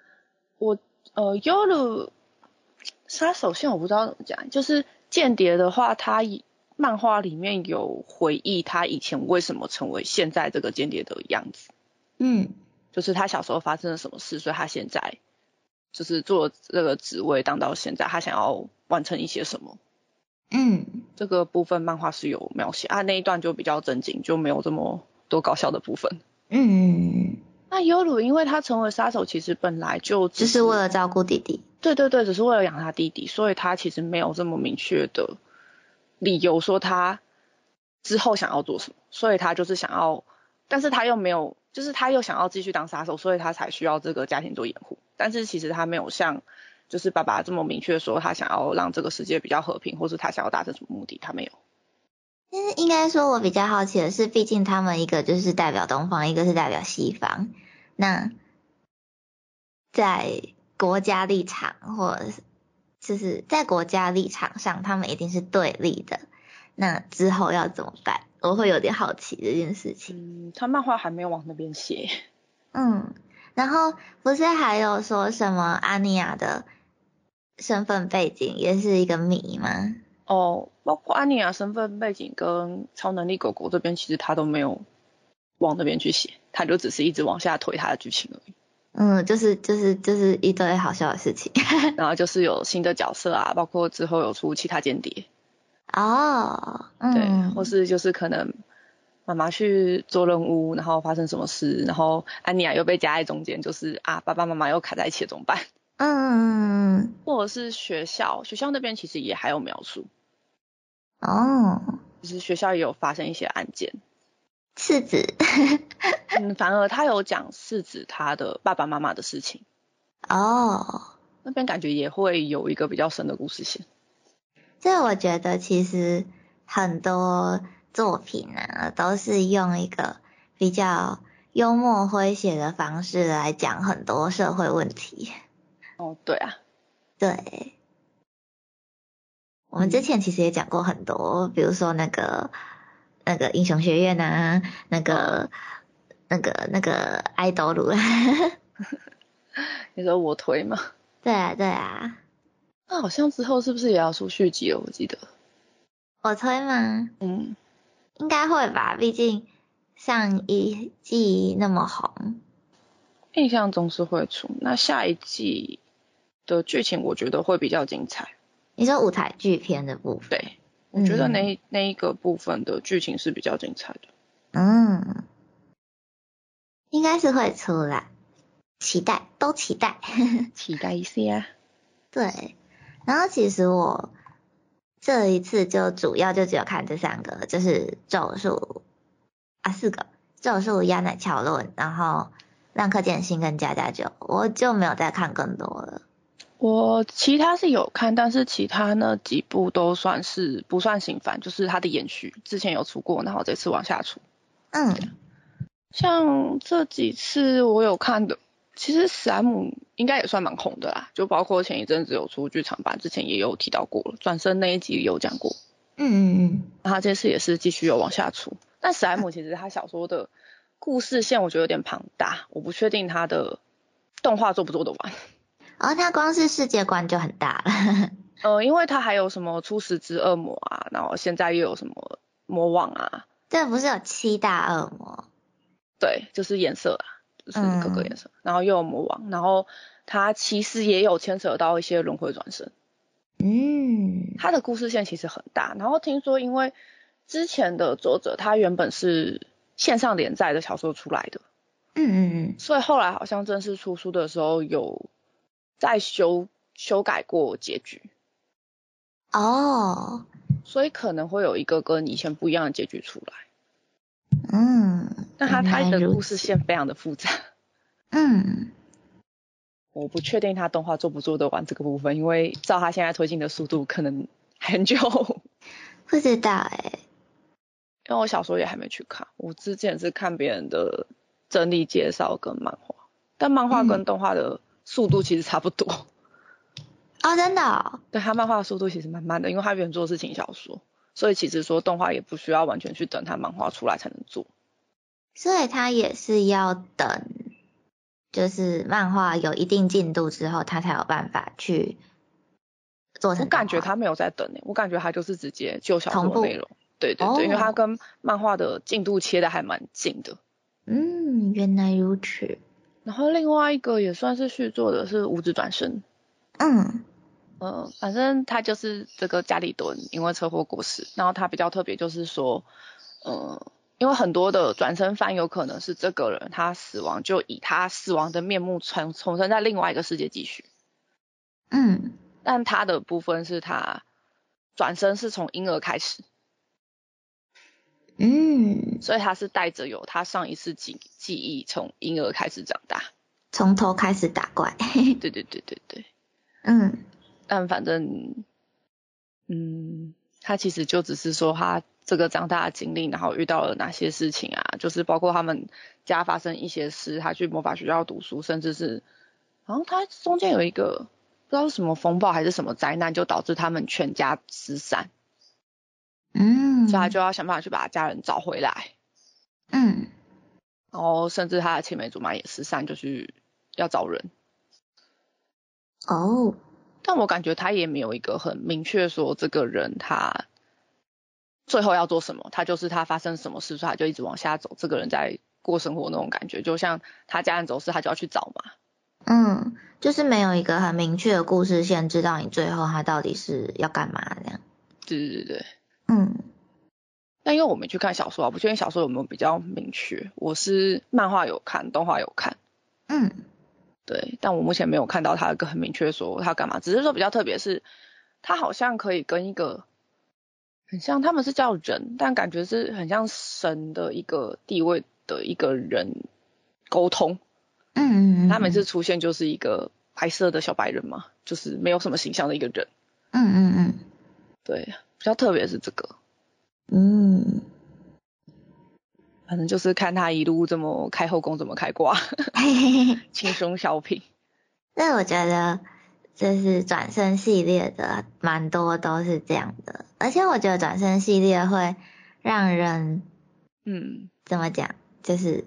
[0.59, 0.79] 我
[1.15, 2.13] 呃，优鲁
[3.07, 6.23] 杀手线我不知道怎么讲，就是间谍的话，他
[6.77, 11.71] 漫画里面有回忆他以前为什么成为现在这个间谍的样子，
[12.19, 12.49] 嗯，
[12.93, 15.19] 就是他小时候发生了什么事，所以他现在
[15.93, 19.77] 就是做这个职位当到现在，他想要完成一些什么，
[20.51, 26.21] 嗯，这个部分漫画是有描写啊，那一段就比较正经，就没有这么多搞笑的部分。
[26.49, 27.37] 嗯，
[27.71, 31.61] 那优鲁因为他成为杀手，其实本来就只是为了照顾弟弟。
[31.83, 35.37] 对对对，只是为了养他弟弟，所以他其实没有这么明确的
[36.19, 37.21] 理由说他
[38.03, 40.25] 之后想要做什么，所以他就是想要，
[40.69, 44.97] 但是他又没有，就是他又想要继续当杀手，所以他才需要这个家庭做掩护。
[45.17, 46.43] 但是其实他没有像
[46.89, 51.53] 就是爸爸这么明确说他想要让这个世界比较和平，或是他想要达成什么目的，他没有。
[52.51, 57.49] 但是应该说，我比较好奇的是，毕竟他们一个就是代表东方，一个是代表西方。
[57.97, 58.31] 那
[59.91, 60.43] 在
[60.83, 62.43] 国家立场，或者是
[62.99, 66.19] 就是在国家立场上，他们一定是对立的。
[66.75, 68.23] 那之后要怎么办？
[68.41, 70.49] 我会有点好奇这件事情。
[70.49, 72.09] 嗯，他漫画还没有往那边写。
[72.73, 73.15] 嗯，
[73.55, 76.65] 然后不是还有说什么阿尼亚的
[77.59, 79.95] 身份背景也是一个谜吗？
[80.27, 84.81] 哦，包括安妮亚身份背景跟超能力狗狗这边，其实他都没有
[85.59, 88.55] 往那边去写，他就只是一直往下推他的剧情而已。
[88.93, 91.51] 嗯，就是就是就是一堆好笑的事情。
[91.97, 95.25] 然后就是有新的角色啊，包括之后有出其他间谍。
[95.93, 98.53] 哦，对，或是就是可能
[99.25, 105.59] 妈妈去做任务，然后发生什么事，然后安妮亚又被夹在中间，就是啊，爸爸妈妈又卡在一起怎么办？
[105.99, 110.07] 嗯，或者是学校，学校那边其实也还有描述。
[111.21, 111.81] 哦，
[112.23, 113.93] 就是学校也有发生一些案件。
[114.75, 115.35] 次子，
[116.29, 119.65] 嗯，反而他有讲次子他的爸爸妈妈的事情。
[120.29, 121.03] 哦，
[121.43, 123.85] 那边感觉也会有一个比较深的故事线。
[124.81, 126.25] 这我觉得其实
[126.65, 127.61] 很多
[127.93, 130.17] 作品呢，都是用一个
[130.57, 131.21] 比较
[131.53, 135.31] 幽默诙谐的方式来讲很多社会问题。
[135.99, 136.55] 哦，对啊，
[137.19, 137.75] 对，
[139.69, 142.51] 我们之前其实也讲过很多，比如说那个
[143.25, 145.51] 那个英雄学院啊，那个
[146.29, 147.93] 那个那个爱豆鲁，
[149.95, 150.79] 你说我推吗？
[151.23, 152.19] 对啊，对啊，
[152.89, 154.83] 那好像之后是不是也要出续集了？
[154.85, 155.19] 我记得
[156.23, 157.11] 我推吗？
[157.21, 157.57] 嗯，
[158.19, 159.47] 应该会吧，毕竟
[159.97, 162.41] 上一季那么红，
[163.35, 164.51] 印象中是会出。
[164.61, 165.79] 那下一季。
[166.45, 168.33] 的剧情我觉得会比较精彩。
[168.75, 170.41] 你说舞台剧片的部分？
[170.41, 170.59] 对，
[170.93, 174.01] 我觉得那那一个部分的剧情是比较精彩的。
[174.53, 175.25] 嗯，
[176.91, 178.09] 应该是会出来，
[178.79, 179.99] 期待，都期待，
[180.55, 181.47] 期待一下。
[182.11, 182.57] 对，
[183.07, 184.11] 然后其实我
[185.01, 188.83] 这一次就主要就只有看这三个，就是咒术
[189.63, 190.07] 啊四个
[190.39, 192.31] 咒术、亚乃乔论，然后
[192.75, 196.03] 浪客剑心跟加加酒，我就没有再看更多了。
[196.63, 204.21] 我其他是有看，但是其他那几部都算是不算新番，就是它的延续，之前有出过，然后这次往下出。
[204.71, 204.95] 嗯，
[205.91, 208.39] 像这几次我有看的，
[208.77, 215.57] 其实史莱姆应该也算蛮红的啦，就包括前一阵子有出剧场版，之前也有提到过了，转身那一集有讲过。
[215.97, 220.29] 嗯嗯嗯，然后这次也是继续有往下出，但史莱姆其实他小说的
[220.79, 223.59] 故事线我觉得有点庞大，我不确定他的
[224.23, 225.13] 动画做不做得完。
[225.79, 228.11] 然后它光是世界观就很大了。
[228.43, 235.25] 呃，因为它还有什么初始之恶魔啊，然后现在又有什么魔王啊，这不是有七大恶魔？
[236.01, 237.07] 对，就是颜色啊，
[237.47, 239.67] 就是各个颜色，然后又有魔王，然后
[240.07, 242.71] 它其实也有牵扯到一些轮回转生。
[243.39, 246.73] 嗯，它的故事线其实很大，然后听说因为
[247.29, 251.41] 之前的作者他原本是线上连载的小说出来的，
[251.95, 255.09] 嗯嗯嗯，所以后来好像正式出书的时候有
[255.83, 258.03] 再修修改过结局。
[259.33, 260.27] 哦，
[260.65, 263.33] 所以可能会有一个跟以前不一样的结局出来。
[264.53, 267.31] 嗯，那他他的故事线非常的复杂，
[268.11, 268.71] 嗯，
[269.93, 274.29] 我不确定他动画做不做得完这个部分，因为照他现在推进的速度，可能
[274.61, 275.43] 很久。
[276.07, 277.01] 不知道哎、
[278.09, 281.09] 因为我小说也还没去看，我之前是看别人的
[281.49, 282.95] 整理介绍跟漫画，
[283.37, 286.07] 但漫画跟动画的速度其实差不多。
[287.23, 290.83] 哦，真的哦、对他漫画的速度其实蛮慢的，因为他原作是轻小说，
[291.15, 294.47] 所以其实说动画也不需要完全去等他漫画出来才能做。
[295.35, 297.23] 所以他也是要等，
[298.33, 301.97] 就是漫画有一定进度之后，他才有办法去
[303.21, 306.69] 做成我感觉他没有在等诶、欸我感觉他就是直接就小说内容。
[306.99, 310.39] 对对对，因为哦他跟漫画的进度切的还蛮近的。
[310.87, 312.59] 嗯，原来如此。
[313.05, 315.97] 然后另外一个也算是续作的是《五指转身》，
[316.59, 317.05] 嗯。
[317.59, 322.65] 呃，反正他就是这个家里蹲因为车祸过世，然后他比较特别就是说，
[323.25, 323.65] 呃，
[323.99, 330.65] 因为很多的转身犯有可能是这个人他死亡就以他死亡的面目重重生在另外一个世界继续，
[331.71, 332.15] 嗯。
[332.43, 334.03] 但他的部分是他
[334.75, 336.25] 转身是从婴儿开始，
[338.25, 343.03] 嗯，所以他是带着有他上一次记记忆从婴儿开始长大。
[343.51, 344.77] 从头开始打怪。
[345.21, 346.05] 对对对对对，
[346.63, 346.99] 嗯
[347.49, 348.45] 但反正，
[349.49, 355.67] 嗯，他其实就只是说他这个长大的经历，然后遇到了哪些事情啊，就是包括他们
[356.05, 359.03] 家发生一些事，他去魔法学校读书，甚至是，
[359.65, 361.09] 好像他中间有一个
[361.49, 365.11] 不知道是什么风暴还是什么灾难，就导致他们全家失散，
[366.35, 368.93] 嗯，所以他就要想办法去把他家人找回来。
[369.71, 370.07] 嗯
[370.91, 373.35] 然后甚至他的青梅竹马也失散，就去
[373.77, 374.31] 要找人。
[376.07, 376.55] 哦，
[377.03, 380.45] 但我感觉他也没有一个很明确说这个人他
[381.67, 384.75] 最后要做什么，他就是他发生什么事，所以他就一直往下走。
[384.77, 388.73] 这个人在过生活那种感觉，就像他家人走失，他就要去找嘛。
[389.25, 394.61] 嗯，就是没有一个很明确的故事线，知道你最后他到底是要干嘛这样。
[395.07, 395.67] 对对对对。
[396.13, 396.35] 嗯
[397.43, 400.31] 但因为我没去看小说啊，不确定小说有没有比较明确。
[400.37, 402.57] 我是漫画有看，动画有看，
[403.09, 403.31] 嗯
[404.05, 407.83] 对，但我目前没有看到他一个很明确说他干嘛，只是说比较特别是，
[408.43, 409.85] 他好像可以跟一个
[410.87, 416.23] 很像他们是叫人，但感觉是很像神的一个地位的一个人
[416.89, 417.39] 沟通。
[417.95, 422.87] 嗯嗯嗯，他每次出现就是一个白色的小白人嘛，就是没有什么形象的一个人。
[423.33, 423.95] 嗯嗯嗯
[424.65, 426.17] 对，比较特别是这个，
[426.91, 427.63] 嗯
[429.47, 432.17] 反正就是看他一路这么开后宫，怎么开挂。
[433.31, 434.23] 轻松小品。
[434.97, 435.79] 那我觉得
[436.35, 441.95] 就是转身系列的蛮多都是这样的，而且我觉得转身系列会
[442.41, 443.23] 让人
[443.85, 445.65] 嗯，怎么讲，就是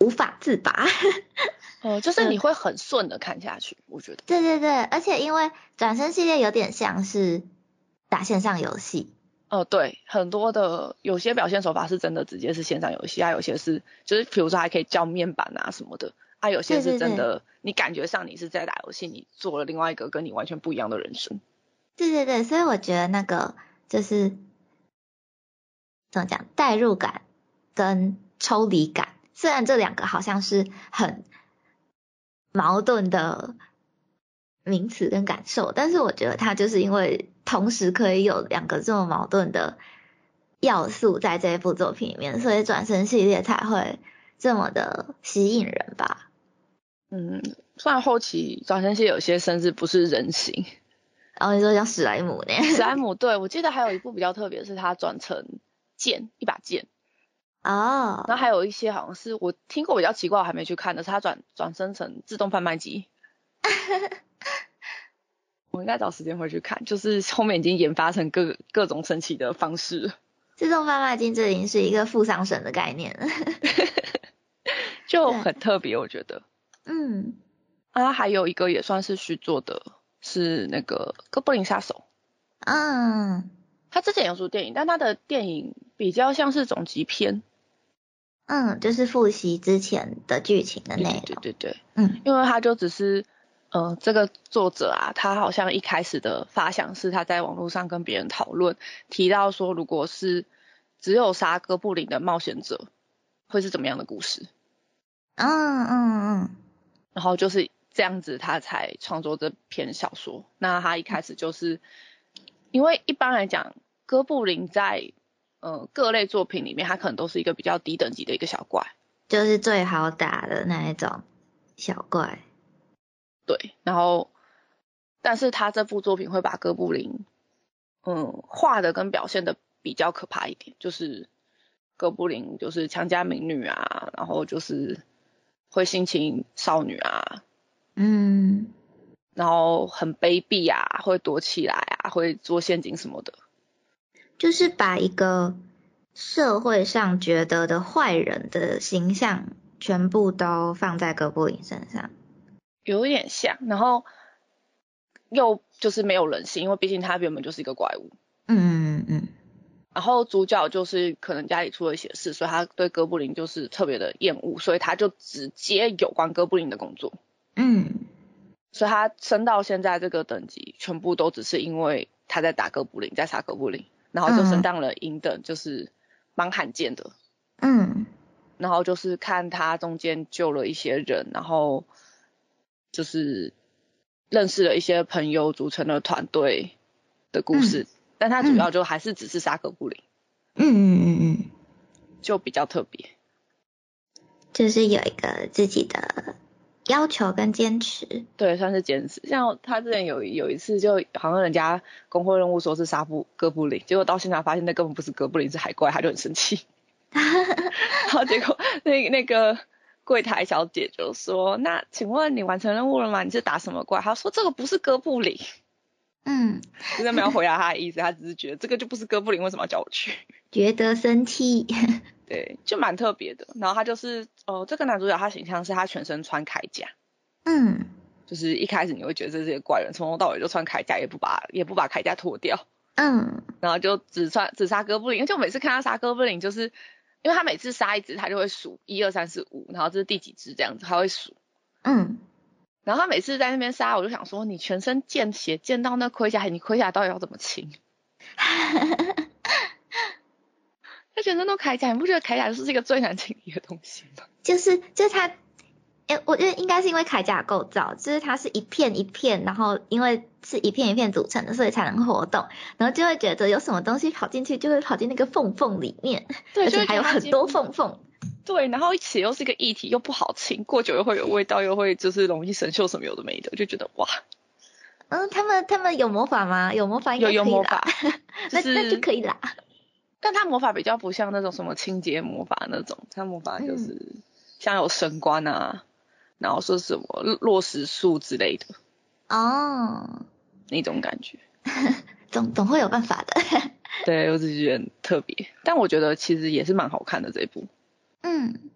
[0.00, 0.86] 无法自拔。
[1.82, 4.22] 哦、就是你会很顺的看下去，我觉得。
[4.26, 7.42] 对对对，而且因为转身系列有点像是
[8.10, 9.14] 打线上游戏，
[9.48, 21.40] 哦，对，很多的有些表现手法是真的直接是线上游戏，啊，有些是就是比如说还可以叫面板啊什么的，啊，有些是真的你感觉上你是在打游戏，你做了另外一个跟你完全不一样的人生。
[21.96, 23.54] 对对对，所以我觉得那个
[23.88, 24.36] 就是
[26.10, 27.22] 怎么讲，代入感
[27.72, 31.24] 跟抽离感，虽然这两个好像是很
[32.52, 33.54] 矛盾的
[34.64, 39.78] 名词跟感受，但是我觉得它就是因为同时可以有两个这么矛盾的
[40.60, 43.98] 要素在这一部作品里面，所以转身系列才会
[44.38, 46.28] 这么的吸引人吧。
[47.08, 47.40] 嗯，
[47.78, 50.66] 虽然后期转身系有些甚至不是人形，
[51.32, 55.46] 然后你说像史莱姆呢，史莱姆对我记得还有一部比较特别，是它转成
[55.96, 56.88] 剑，一把剑，
[57.62, 63.06] 哦，然后还有一些好像是我听过比较奇怪，我还没去看的，是它转转生成自动贩卖机。
[65.70, 70.12] 我应该找时间回去看，就是后面已经研发成各各种神奇的方式，
[70.56, 73.26] 自动贩卖机这已经是一个负伤神的概念了。
[75.06, 76.42] 就很特别，我觉得。
[76.84, 77.36] 嗯，
[77.92, 79.82] 啊，还有一个也算是续作的，
[80.20, 82.04] 是那个《哥布林杀手》。
[82.72, 83.50] 嗯
[83.90, 87.42] 他之前有出电影，但他的电影比较像是总集篇。
[88.52, 91.40] 嗯，就是复习之前的剧情的对内容。
[91.40, 93.24] 对对对，嗯因为他就只是，
[93.70, 98.76] 呃，这个作者啊，他好像一开始的发想是他在网络上跟别人讨论，
[99.08, 100.46] 提到说，如果是
[101.00, 102.88] 只有杀哥布林的冒险者，
[103.46, 104.48] 会是怎么样的故事？
[105.36, 106.50] 嗯嗯嗯
[107.12, 110.44] 然后就是这样子，他才创作这篇小说。
[110.58, 111.80] 那他一开始就是，
[112.72, 113.76] 因为一般来讲，
[114.06, 115.12] 哥布林在
[115.60, 118.92] 呃各类作品里面，他可能都是一个比较低等级的一个小怪，
[119.28, 121.22] 就是最好打的那一种
[121.76, 122.40] 小怪。
[123.46, 123.74] 对。
[123.82, 124.30] 然后，
[125.22, 127.24] 但是他这部作品会把哥布林，
[128.04, 131.28] 嗯，画的跟表现的比较可怕一点，就是
[131.96, 135.02] 哥布林就是强加民女啊，然后就是
[135.70, 137.42] 会性侵少女啊，
[137.94, 138.72] 嗯
[139.34, 143.34] 然后很卑鄙啊，会躲起来啊，会做陷阱什么的。
[144.40, 145.54] 就是把一个
[146.14, 152.08] 社会上觉得的坏人的形象全部都放在哥布林身上。
[152.82, 154.06] 有一点像，然后
[155.28, 158.10] 又就是没有人性，因为毕竟他原本就是一个怪物。
[158.46, 159.28] 嗯嗯嗯
[159.92, 167.12] 然后主角就是可能家里出了一些事，所以他对哥布林就是特别的厌恶，所以他就直接有关哥布林的工作。
[167.56, 168.06] 嗯
[168.72, 175.90] 所以他升到现在这个等级，全部都只是因为他在打哥布林，在杀哥布林，然后就升到了银等，就是
[176.34, 177.12] 蛮罕见的。
[177.60, 178.06] 嗯
[178.58, 181.84] 然后就是看他中间救了一些人，然后
[182.92, 183.54] 就是
[184.28, 186.72] 认识了一些朋友，组成了团队
[187.32, 187.86] 的故事。
[188.18, 190.02] 但他主要就还是只是杀哥布林，
[190.56, 191.50] 嗯嗯嗯嗯，
[192.20, 193.08] 就比较特别。
[194.52, 196.36] 就是有一个自己的
[196.86, 198.24] 要求跟坚持。
[198.36, 199.20] 对，算是坚持。
[199.26, 206.60] 像他之前有有一次，就好像人家工会任务说是杀布哥布林，结果到现场发现那根本不是哥布林，是海怪，他就很生气。
[207.12, 209.58] 然后结果那那个
[210.04, 213.22] 柜台小姐就说：“那请问你完成任务了吗？
[213.22, 215.38] 你是打什么怪？”他说：“这个不是哥布林。”
[216.24, 216.60] 嗯，
[216.96, 220.12] 真的没有回答他的意思，他只是觉得这个就不是哥布林，为什么要叫我去？
[220.52, 221.66] 觉得生气。
[222.30, 223.48] 对，就蛮特别的。
[223.56, 226.86] 然后他就是，哦，这个男主角他形象是他全身穿铠甲，
[227.44, 227.86] 嗯
[228.24, 235.20] 就是一开始你会觉得这是一个怪人，从头到尾就穿铠甲，也不把也不把铠甲脱掉，嗯 然后就只穿只杀哥布林。
[235.20, 236.70] 而且我每次看他杀哥布林，就是
[237.22, 241.34] 因为他每次杀一只，他就会数一二三四五，然后这是第几只这样子，他会数。
[241.82, 242.18] 嗯，
[242.84, 247.72] 然后他每次在那边杀，我就想说，你全身见血，见到那盔甲，你盔甲到底要怎么清？
[251.20, 254.24] 他全身都铠甲，你不觉得铠甲就是一个最难清理的东西吗？
[254.42, 255.30] 就是就是它，
[256.06, 262.46] 诶，我觉得应该是因为铠甲的构造，就是它是一片一片，然后因为是一片一片组成的，所以才能活动，
[262.78, 268.00] 然后就会觉得有什么东西跑进去，就会跑进那个缝缝里面，对，而就会觉得它进且还有很多缝缝。
[268.46, 274.08] 对，然后血又是一个液体，又不好清，过久又会有味道，又会就是容易生锈什么有的没的，就觉得哇，
[275.08, 276.72] 嗯，他们他们有魔法吗？
[276.72, 277.86] 有魔法有有魔法，
[278.50, 279.38] 那是那就可以啦。
[280.20, 284.16] 但他魔法比较不像那种什么清洁魔法那种，他魔法就是
[284.58, 285.84] 像有神官啊，
[286.38, 288.66] 然后说什么落石术之类的
[289.28, 290.22] 哦，
[290.68, 291.38] 那种感觉。
[292.30, 293.42] 总总会有办法的。
[294.04, 297.66] 对，我只是觉得很特别，但我觉得其实也是蛮好看的这一部。
[298.22, 298.70] 嗯，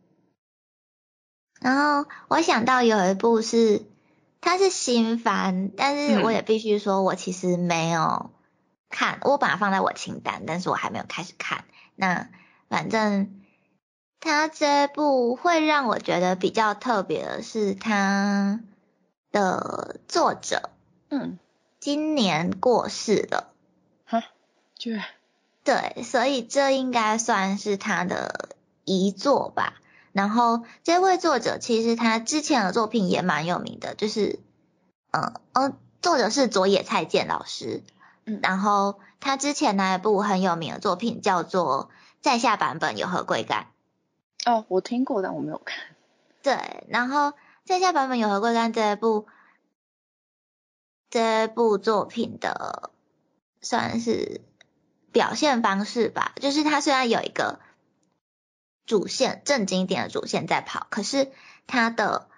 [1.61, 3.83] 然后我想到有一部是，
[4.41, 8.31] 它是新番，但是我也必须说，我其实没有
[8.95, 11.65] 看，我把它放在我清单，但是我还没有开始看。
[11.97, 12.29] 那
[12.69, 13.43] 反正
[14.21, 18.61] 它这部会让我觉得比较特别的是，它
[19.33, 20.71] 的作者
[21.11, 21.39] 嗯，
[21.81, 23.51] 今年过世了。
[24.77, 24.91] 就
[25.63, 28.51] 对，所以这应该算是他的
[28.85, 29.75] 遗作吧。
[30.13, 34.41] 然后这位作者其实他之前的作品也蛮有名的，就是，
[35.13, 35.73] 嗯哦，
[36.03, 37.83] 作者是佐野菜见老师，
[38.27, 43.67] 嗯然后他之前那一部很有名的作品叫做《在下版本有何贵干》，
[44.51, 45.85] 哦，我听过，但我没有看。
[46.43, 47.33] 对，然后
[47.65, 49.27] 在下版本有何贵干这一部
[51.11, 52.91] 这部作品的
[53.63, 54.41] 算是
[55.13, 57.61] 表现方式吧，就是它虽然有一个
[58.85, 61.31] 主线正经点的主线在跑，可是
[61.67, 62.29] 它的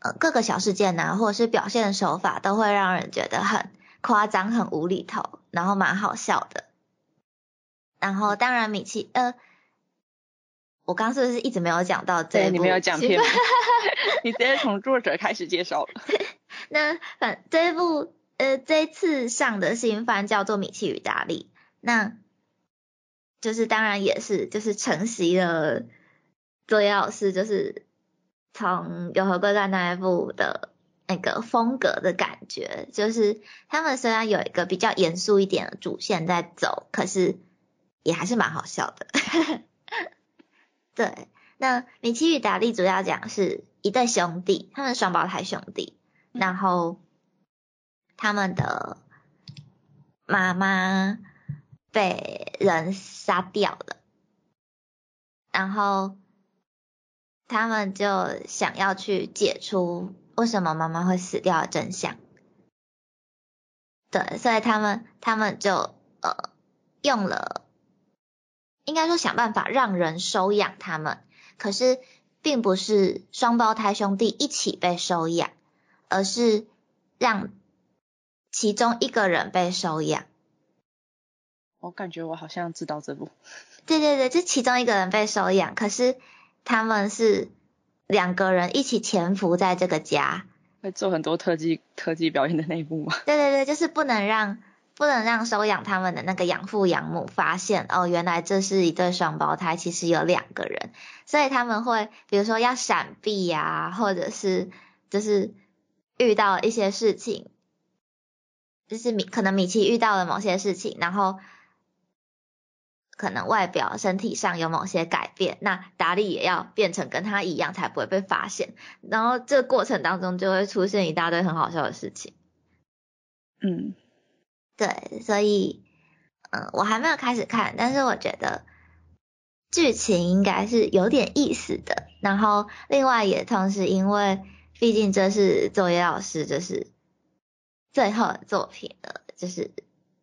[0.00, 3.70] 呃各个小事件呐、或者是表现手法都会让人觉得很
[4.02, 6.64] 夸张、很无厘头，然后蛮好笑的。
[7.98, 9.34] 然后当然米奇呃。
[10.84, 12.48] 我刚刚是不是一直没有讲到这一部？
[12.48, 13.20] 对你没有讲片名
[14.24, 16.02] 你直接从作者开始介绍了。
[16.68, 22.16] 那反这一部呃这次上的新番叫做《米奇与达利》，那
[23.40, 25.82] 就是当然也是就是承袭了
[26.66, 27.86] 作业老师就是
[28.52, 30.71] 从《有何贵干》那一部的
[31.12, 37.38] 那个风格的感觉，就是他们虽然有一个比较严肃一点的主线在走，可是
[38.02, 39.06] 也还是蛮好笑的。
[40.94, 45.98] 对，那米奇与达利主要讲是一对兄弟，他们双胞胎兄弟，
[46.32, 46.98] 然后
[48.16, 48.96] 他们的
[50.24, 51.18] 妈妈
[51.90, 53.96] 被人杀掉了，
[55.50, 56.16] 然后
[57.48, 58.06] 他们就
[58.46, 62.16] 想要去解除为什么妈妈会死掉的真相。
[64.10, 66.50] 对，所以他们他们就呃
[67.02, 67.62] 用了。
[68.84, 71.22] 应该说想办法让人收养他们，
[71.56, 72.00] 可是
[72.42, 75.50] 并不是双胞胎兄弟一起被收养，
[76.08, 76.66] 而是
[77.18, 77.50] 让
[78.50, 80.24] 其中一个人被收养。
[81.78, 83.30] 我感觉我好像知道这部。
[83.86, 86.18] 对对对，就其中一个人被收养，可是
[86.64, 87.50] 他们是
[88.12, 90.44] 两个人一起潜伏在这个家，
[90.82, 93.12] 会做很多特技特技表演的那一部吗？
[93.26, 94.58] 对对对，就是不能让。
[94.94, 100.92] 不能让收养他们的那个养父养母发现哦，原来这是一对双胞胎，其实有两个人，
[101.24, 104.68] 所以他们会比如说要闪避呀，或者是
[105.08, 105.54] 就是
[106.18, 107.48] 遇到一些事情，
[108.86, 111.38] 就是米可能米奇遇到了某些事情，然后
[113.16, 122.34] 可能外表身体上有某些改变，那达利也要变成跟他一样，才不会被发现，然后这个过程当中就会出现一大堆很好笑的事情，
[123.60, 123.94] 嗯。
[124.74, 125.84] 对，所以，
[126.50, 128.64] 嗯，我还没有开始看，但是我觉得
[129.70, 132.08] 剧情应该是有点意思的。
[132.20, 134.40] 然后，另外也同时因为，
[134.80, 136.90] 毕竟这是作业老师就是
[137.92, 139.70] 最后的作品了，就是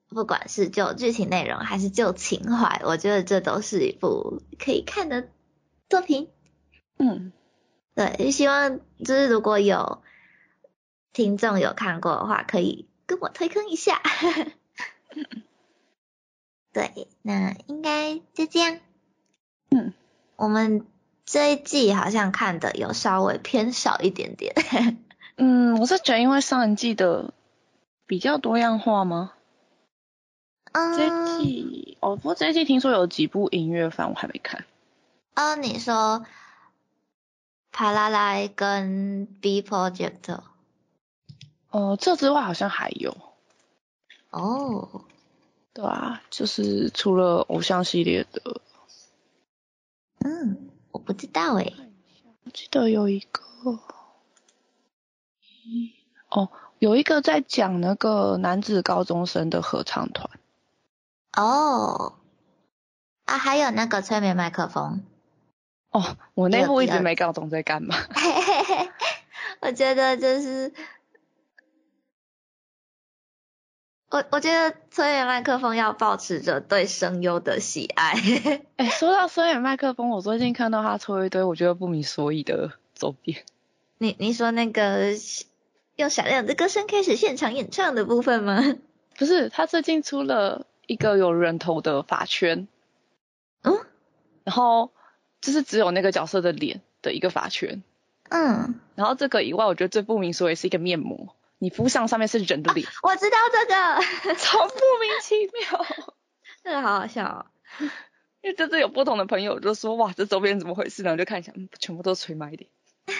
[0.10, 5.30] 不管是就剧情内容还是就情怀，我觉得这都是一部可以看的
[5.88, 6.30] 作品。
[6.98, 7.32] 嗯，
[7.96, 10.02] 对，希望就是如果有
[11.14, 12.88] 听众有看过的话，可以。
[13.10, 14.00] 跟我推坑一下，
[16.72, 18.80] 对，那应该就这样。
[19.72, 19.96] 嗯，
[20.36, 20.86] 我们
[21.26, 24.54] 这一季好像看的有稍微偏少一点点。
[25.38, 27.34] 嗯，我是觉得因为上一季的
[28.06, 29.34] 比较多样化吗？
[30.72, 34.66] 嗯，这一季哦，不过这一季听说有几部音乐番我还没看。
[35.36, 36.26] 哦，你说
[37.72, 40.40] 帕拉莱跟 B Project。
[41.70, 43.16] 哦，这之外好像还有。
[44.32, 45.06] 哦，
[45.74, 48.62] 对啊，就是除了偶像系列的。
[50.20, 51.74] 嗯，我不知道诶。
[52.44, 53.80] 我记得有一个。
[56.30, 56.50] 哦，
[56.80, 60.39] 有一个在讲那个男子高中生的合唱团。
[61.44, 62.14] 哦。
[63.26, 65.04] 啊，还有那个催眠麦克风。
[65.92, 67.96] 哦，我那部一直没搞懂在干嘛。
[69.62, 70.74] 我觉得就是。
[74.12, 78.16] 我我觉得催眠麦克风要保持着对声优的喜爱。
[78.78, 83.46] 哎，说到催眠麦克风，我最近看到他出一堆我觉得不明所以的周边。
[84.00, 85.14] 你你说那个
[85.96, 88.64] 用闪亮的歌声开始现场演唱的部分吗？
[89.16, 92.68] 不是，他最近出了一个有人头的发圈。
[93.62, 93.86] 嗯。
[94.44, 94.92] 然后
[95.40, 97.84] 就是只有那个角色的脸的一个发圈。
[98.30, 98.80] 嗯。
[98.96, 101.36] 然后这个以外，我觉得最不明所以是一个面膜。
[101.60, 105.86] 你敷上上面是人的脸，我知道这个， 超莫名其妙，
[106.64, 107.46] 这个好好笑哦。
[108.42, 111.18] 因为这次有不同的朋友就说，哇，这周边怎么回事呢？
[111.18, 112.70] 就看一下，嗯，全部都是垂麦的。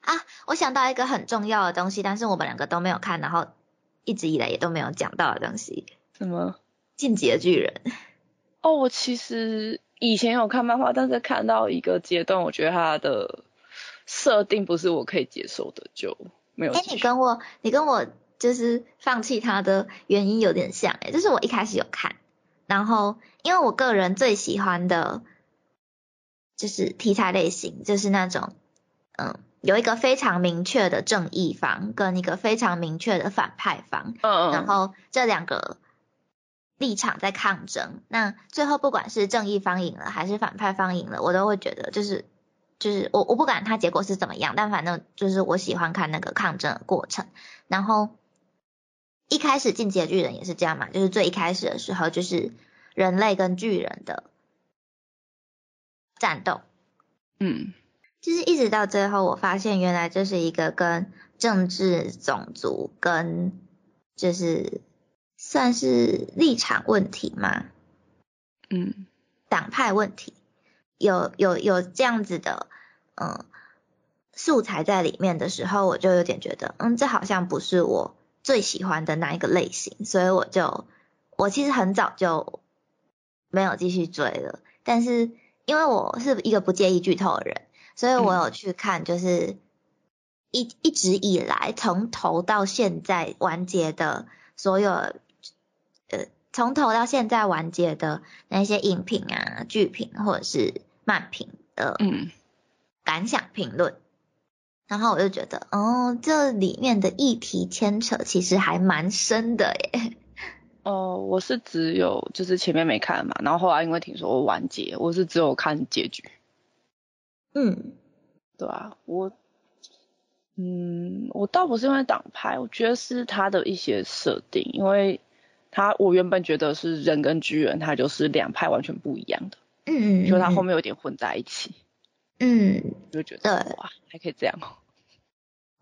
[0.00, 3.46] 啊，我想到一个很重要的东西，但是我们两个都没有看，然后
[4.04, 5.86] 一直以来也都没有讲到的东西。
[6.16, 6.56] 什么？
[6.96, 7.80] 进击的巨人。
[8.60, 13.44] 哦，我其实以前有看漫画，但是看到一个阶段，我觉得它的。
[14.04, 16.18] 设定不是我可以接受的，就
[16.56, 16.72] 没有。
[16.72, 18.04] 哎，你跟我，你跟我
[18.38, 22.16] 就是放弃它的原因有点像，哎，就是我一开始有看，
[22.66, 25.22] 然后因为我个人最喜欢的，
[26.56, 28.52] 就是题材类型，就是那种，
[29.16, 35.78] 嗯，有一个非常明确的正义方跟一个非常明确的反派方，嗯嗯，然后这两个
[36.76, 42.26] 立场在抗争，那最后不管是正义方赢了还是反派方赢了，我都会觉得就是。
[42.78, 47.28] 就是我我不管它结果是怎么样，但反正就是我喜欢看那个抗争的过程。
[47.68, 48.16] 然后
[49.28, 52.52] 一开始进阶巨人也是这样嘛，就是最一开始的时候就是
[52.96, 54.24] 人类跟巨人的
[56.18, 56.62] 战斗。
[57.38, 57.72] 嗯，
[58.22, 63.52] 就是一直到最后，我发现原来这是一个跟政治、种族跟
[64.14, 64.80] 就是
[65.36, 67.64] 算是立场问题嘛，
[68.70, 69.06] 嗯，
[69.48, 70.34] 党派问题，
[70.98, 72.68] 有有有这样子的
[73.16, 73.44] 嗯
[74.32, 78.14] 素材在里面的时候，我就有点觉得，嗯，这好像不是我
[78.44, 80.86] 最喜欢的那一个类型，所以我就
[81.36, 82.60] 我其实很早就
[83.48, 85.32] 没有继续追了，但是
[85.64, 87.62] 因为我是一个不介意剧透的人。
[87.94, 89.56] 所以我有去看，就是
[90.50, 94.26] 一一直以来从头到现在完结的
[94.56, 102.30] 所有，呃，从头到现在完结的那些影评啊、剧评或者是漫评的嗯
[103.04, 103.96] 感想评论，
[104.86, 110.16] 然后我就觉得，哦，这里面的议题牵扯其实还蛮深的耶。
[110.84, 116.24] 哦，我是只有就是前面没看嘛，然后后来因为听说完结，我是只有看结局。
[117.54, 117.92] 嗯，
[118.56, 119.30] 对啊，我，
[120.56, 125.20] 嗯，我倒不是因为党派，我觉得是他的一些设定，因为
[125.70, 131.74] 他我原本觉得是人跟巨人，他就是两派完全不一样的，嗯嗯，就他后面有点混在一起，
[132.38, 134.80] 嗯，就觉得哇，还可以这样哦。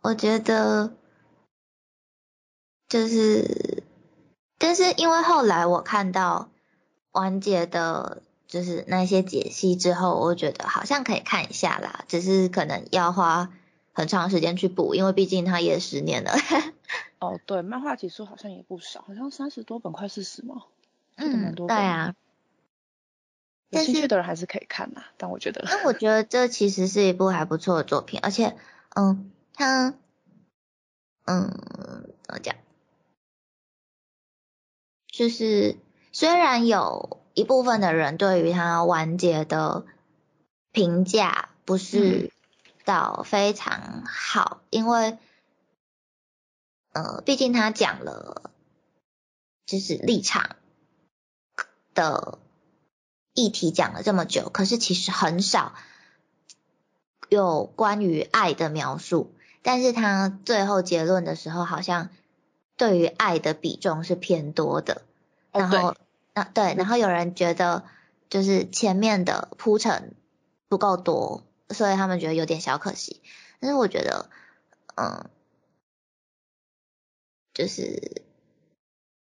[0.01, 0.93] 我觉得
[2.89, 3.85] 就是，
[4.59, 6.51] 但是因为后来我看到
[7.13, 8.23] 完结的。
[8.51, 13.53] 就是那些解析之后，我觉得好像可以看一下啦，只是可能要花
[13.93, 16.33] 很长时间去补，因为毕竟它也十年了。
[17.21, 20.65] 哦，对，漫画集数好像也不少，好像三十多本，快四十嘛？
[21.15, 22.17] 嗯，对啊。
[23.69, 25.63] 有兴趣的人还是可以看嘛，但我觉得。
[25.67, 28.57] 那我觉得这其实是一部还不错的作品，而且，
[28.97, 29.95] 嗯，它，
[31.27, 32.57] 嗯，怎么讲？
[35.07, 35.77] 就是
[36.13, 37.19] 虽然有。
[37.33, 39.87] 一部分的人对于它完结的
[40.73, 42.33] 评价不是
[42.85, 45.17] 到非常好，因为
[46.93, 48.51] 呃，毕竟他讲了
[49.65, 50.57] 就是立场
[51.95, 52.41] 的
[53.33, 55.73] 议题讲了这么久，可是其实很少
[57.29, 59.33] 有关于爱的描述，
[59.63, 62.11] 但是他最后结论的时候，好像
[62.77, 65.03] 对于爱的比重是偏多的，
[65.53, 65.95] 然后。
[66.33, 67.83] 那对，然后有人觉得
[68.29, 70.15] 就是前面的铺陈
[70.69, 73.21] 不够多，所以他们觉得有点小可惜。
[73.59, 74.31] 但是我觉得，
[74.95, 75.29] 嗯，
[77.53, 78.23] 就是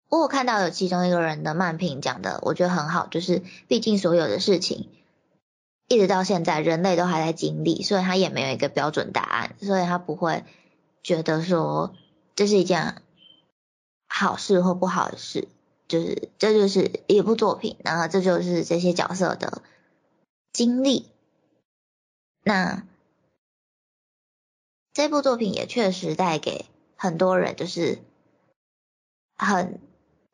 [0.09, 4.89] 我有看到有其中一个人的漫评讲的，我觉得很好，就是毕竟所有的事情
[5.89, 10.43] 一直到现在人类都还在经历，所以他也没有一个标准答案，所以他不会
[11.03, 11.95] 觉得说
[12.35, 13.03] 这是一件
[14.09, 15.49] 好事或不好的事。
[15.95, 19.62] 就是这就是一部作品，然后这就是这些角色的
[20.53, 21.07] 经历。
[22.42, 22.82] 那
[24.92, 26.64] 这部作品也确实带给
[26.97, 27.99] 很多人就是
[29.36, 29.78] 很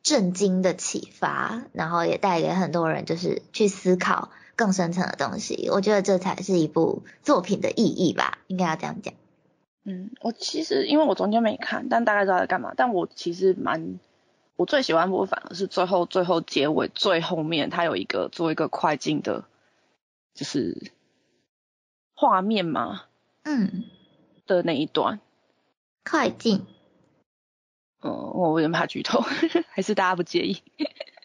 [0.02, 5.68] 震惊的启发，然后也带给很多人就是去思考更深层的东西。
[5.70, 9.12] 我觉得这才是一部作品的意义吧，应该要这样讲。
[9.84, 12.72] 嗯，我其实因为我中间没看，但大概知道在干嘛。
[12.74, 14.00] 但我其实蛮。
[14.60, 19.44] 我最喜欢部分反而是最后最后结尾最后面，它有一个做一个快进的，
[20.34, 20.92] 就是
[22.14, 23.04] 画面嘛，
[23.44, 23.84] 嗯，
[24.46, 25.18] 的那一段
[26.04, 26.66] 快进，
[28.02, 29.24] 嗯，我有点怕剧透，
[29.72, 30.62] 还是大家不介意？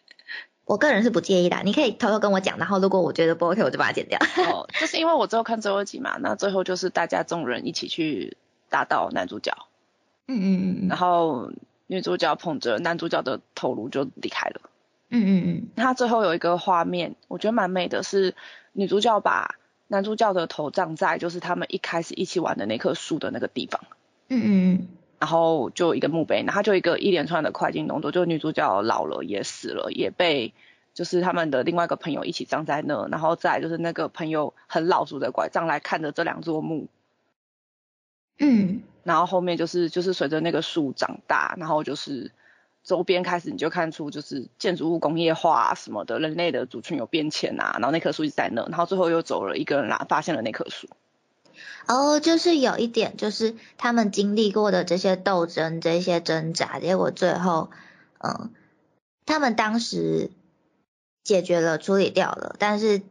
[0.64, 4.18] 我个人是不介意的，你可以偷偷跟我讲，然后如果我觉得不 OK，我就把它剪掉。
[4.50, 8.38] 哦， 就是因为我最后看最后一集嘛，那最后就是大家众人一起去
[8.70, 9.52] 打倒男主角，
[10.26, 11.52] 嗯嗯嗯，然后。
[11.86, 14.60] 女主角捧着男主角的头颅就离开了。
[15.08, 15.68] 嗯嗯嗯。
[15.76, 18.34] 他最后有一个画面，我觉得蛮美的，是
[18.72, 19.54] 女主角把
[19.86, 23.80] 男主角的头葬在就是他们一开始一起玩的那棵树的那个地方。
[24.28, 24.88] 嗯嗯嗯。
[25.18, 30.52] 然后就一个墓碑，然后就一个一连串的快进动作，就女主角老了也死了，也被
[30.92, 36.88] 就是他们的另外一个朋友一起葬在那，然后再就是那个朋友很老熟的拐杖来看着这两座墓。
[38.38, 38.82] 嗯。
[39.06, 42.32] 然后后面就是就是随着那个树长大，然后就是
[42.82, 50.88] 周边开始你就看出就是建筑物工业化什么的，人类的族群有变迁啊，然后那棵树一直在那，然后最后又走了一个人啦，发现了那棵树。
[51.86, 57.70] 哦，就是有一点就是他们经历过的这些斗争、这些挣扎，结果最后，
[58.18, 58.50] 嗯，
[59.24, 60.32] 他们当时
[61.22, 63.02] 解决了、处理掉了，但是。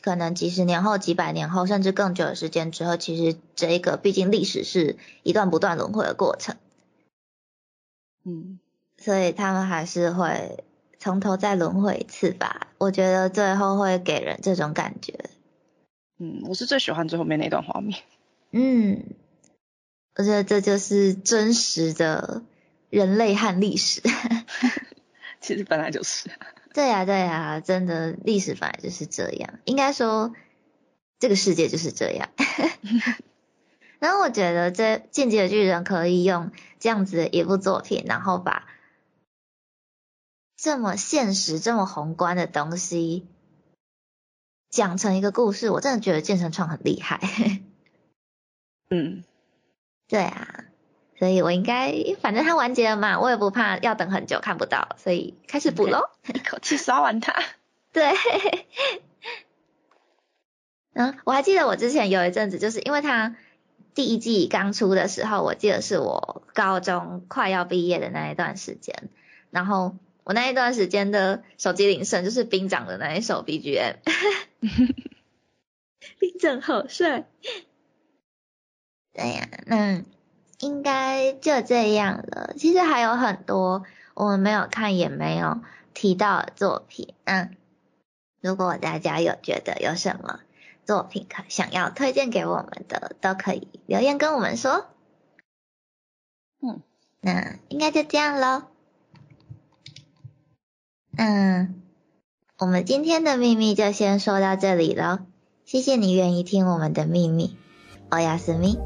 [0.00, 6.56] 可能几十年后、几百年后，甚至更久的时间之后，其实这一个毕竟历史是一段不断轮回的过程，
[8.24, 8.58] 嗯，
[8.96, 10.64] 所以他们还是会
[10.98, 12.68] 从头再轮回一次吧。
[12.78, 15.30] 我觉得最后会给人这种感觉。
[16.18, 18.00] 嗯，我是最喜欢最后面那段画面。
[18.52, 19.04] 嗯，
[20.14, 22.42] 我觉得这就是真实的
[22.90, 24.00] 人类和历史。
[25.40, 26.30] 其实本来就是。
[26.78, 30.32] 对呀对呀，真的历史本来就是这样，应该说
[31.18, 32.28] 这个世界就是这样。
[33.98, 38.68] 然后我觉得这《进击的巨人》可以用这样子的一部作品，然后把
[40.56, 43.26] 这么现实、这么宏观的东西
[44.70, 47.20] 讲成一个故事，我真的觉得健身创很厉害。
[48.88, 49.24] 嗯，
[50.06, 50.66] 对啊，
[51.18, 57.34] 所以我应该反正它完结了嘛，我也不怕要等很久看不到，所以开始补喽，一口气刷完它。
[57.92, 58.12] 对。
[60.94, 63.36] 嗯，我还记得我之前有一阵子，就是因为它。
[63.94, 68.94] 第一季刚出的时候，我记得是我高中快要毕业的那一段时间，
[69.50, 73.96] 然后我那一段时间的手机铃声就是兵长的那一首 BGM，
[76.20, 77.26] 兵长好帅。
[79.12, 80.04] 对呀，那
[80.58, 82.54] 应该就这样了。
[82.56, 83.84] 其实还有很多
[84.14, 85.60] 我们没有看也没有
[85.94, 87.56] 提到的作品，嗯，
[88.40, 90.40] 如果大家有觉得有什么。
[90.84, 94.86] 作品可想要推荐给我们的，都可以留言跟我们说。
[96.62, 96.80] 嗯，
[97.20, 98.62] 那应该就这样喽。
[101.18, 101.82] 嗯，
[102.56, 105.18] 我们今天的秘密就先说到这里喽。
[105.66, 107.54] 谢谢你愿意听我们的秘密，
[108.08, 108.78] 欧亚斯密。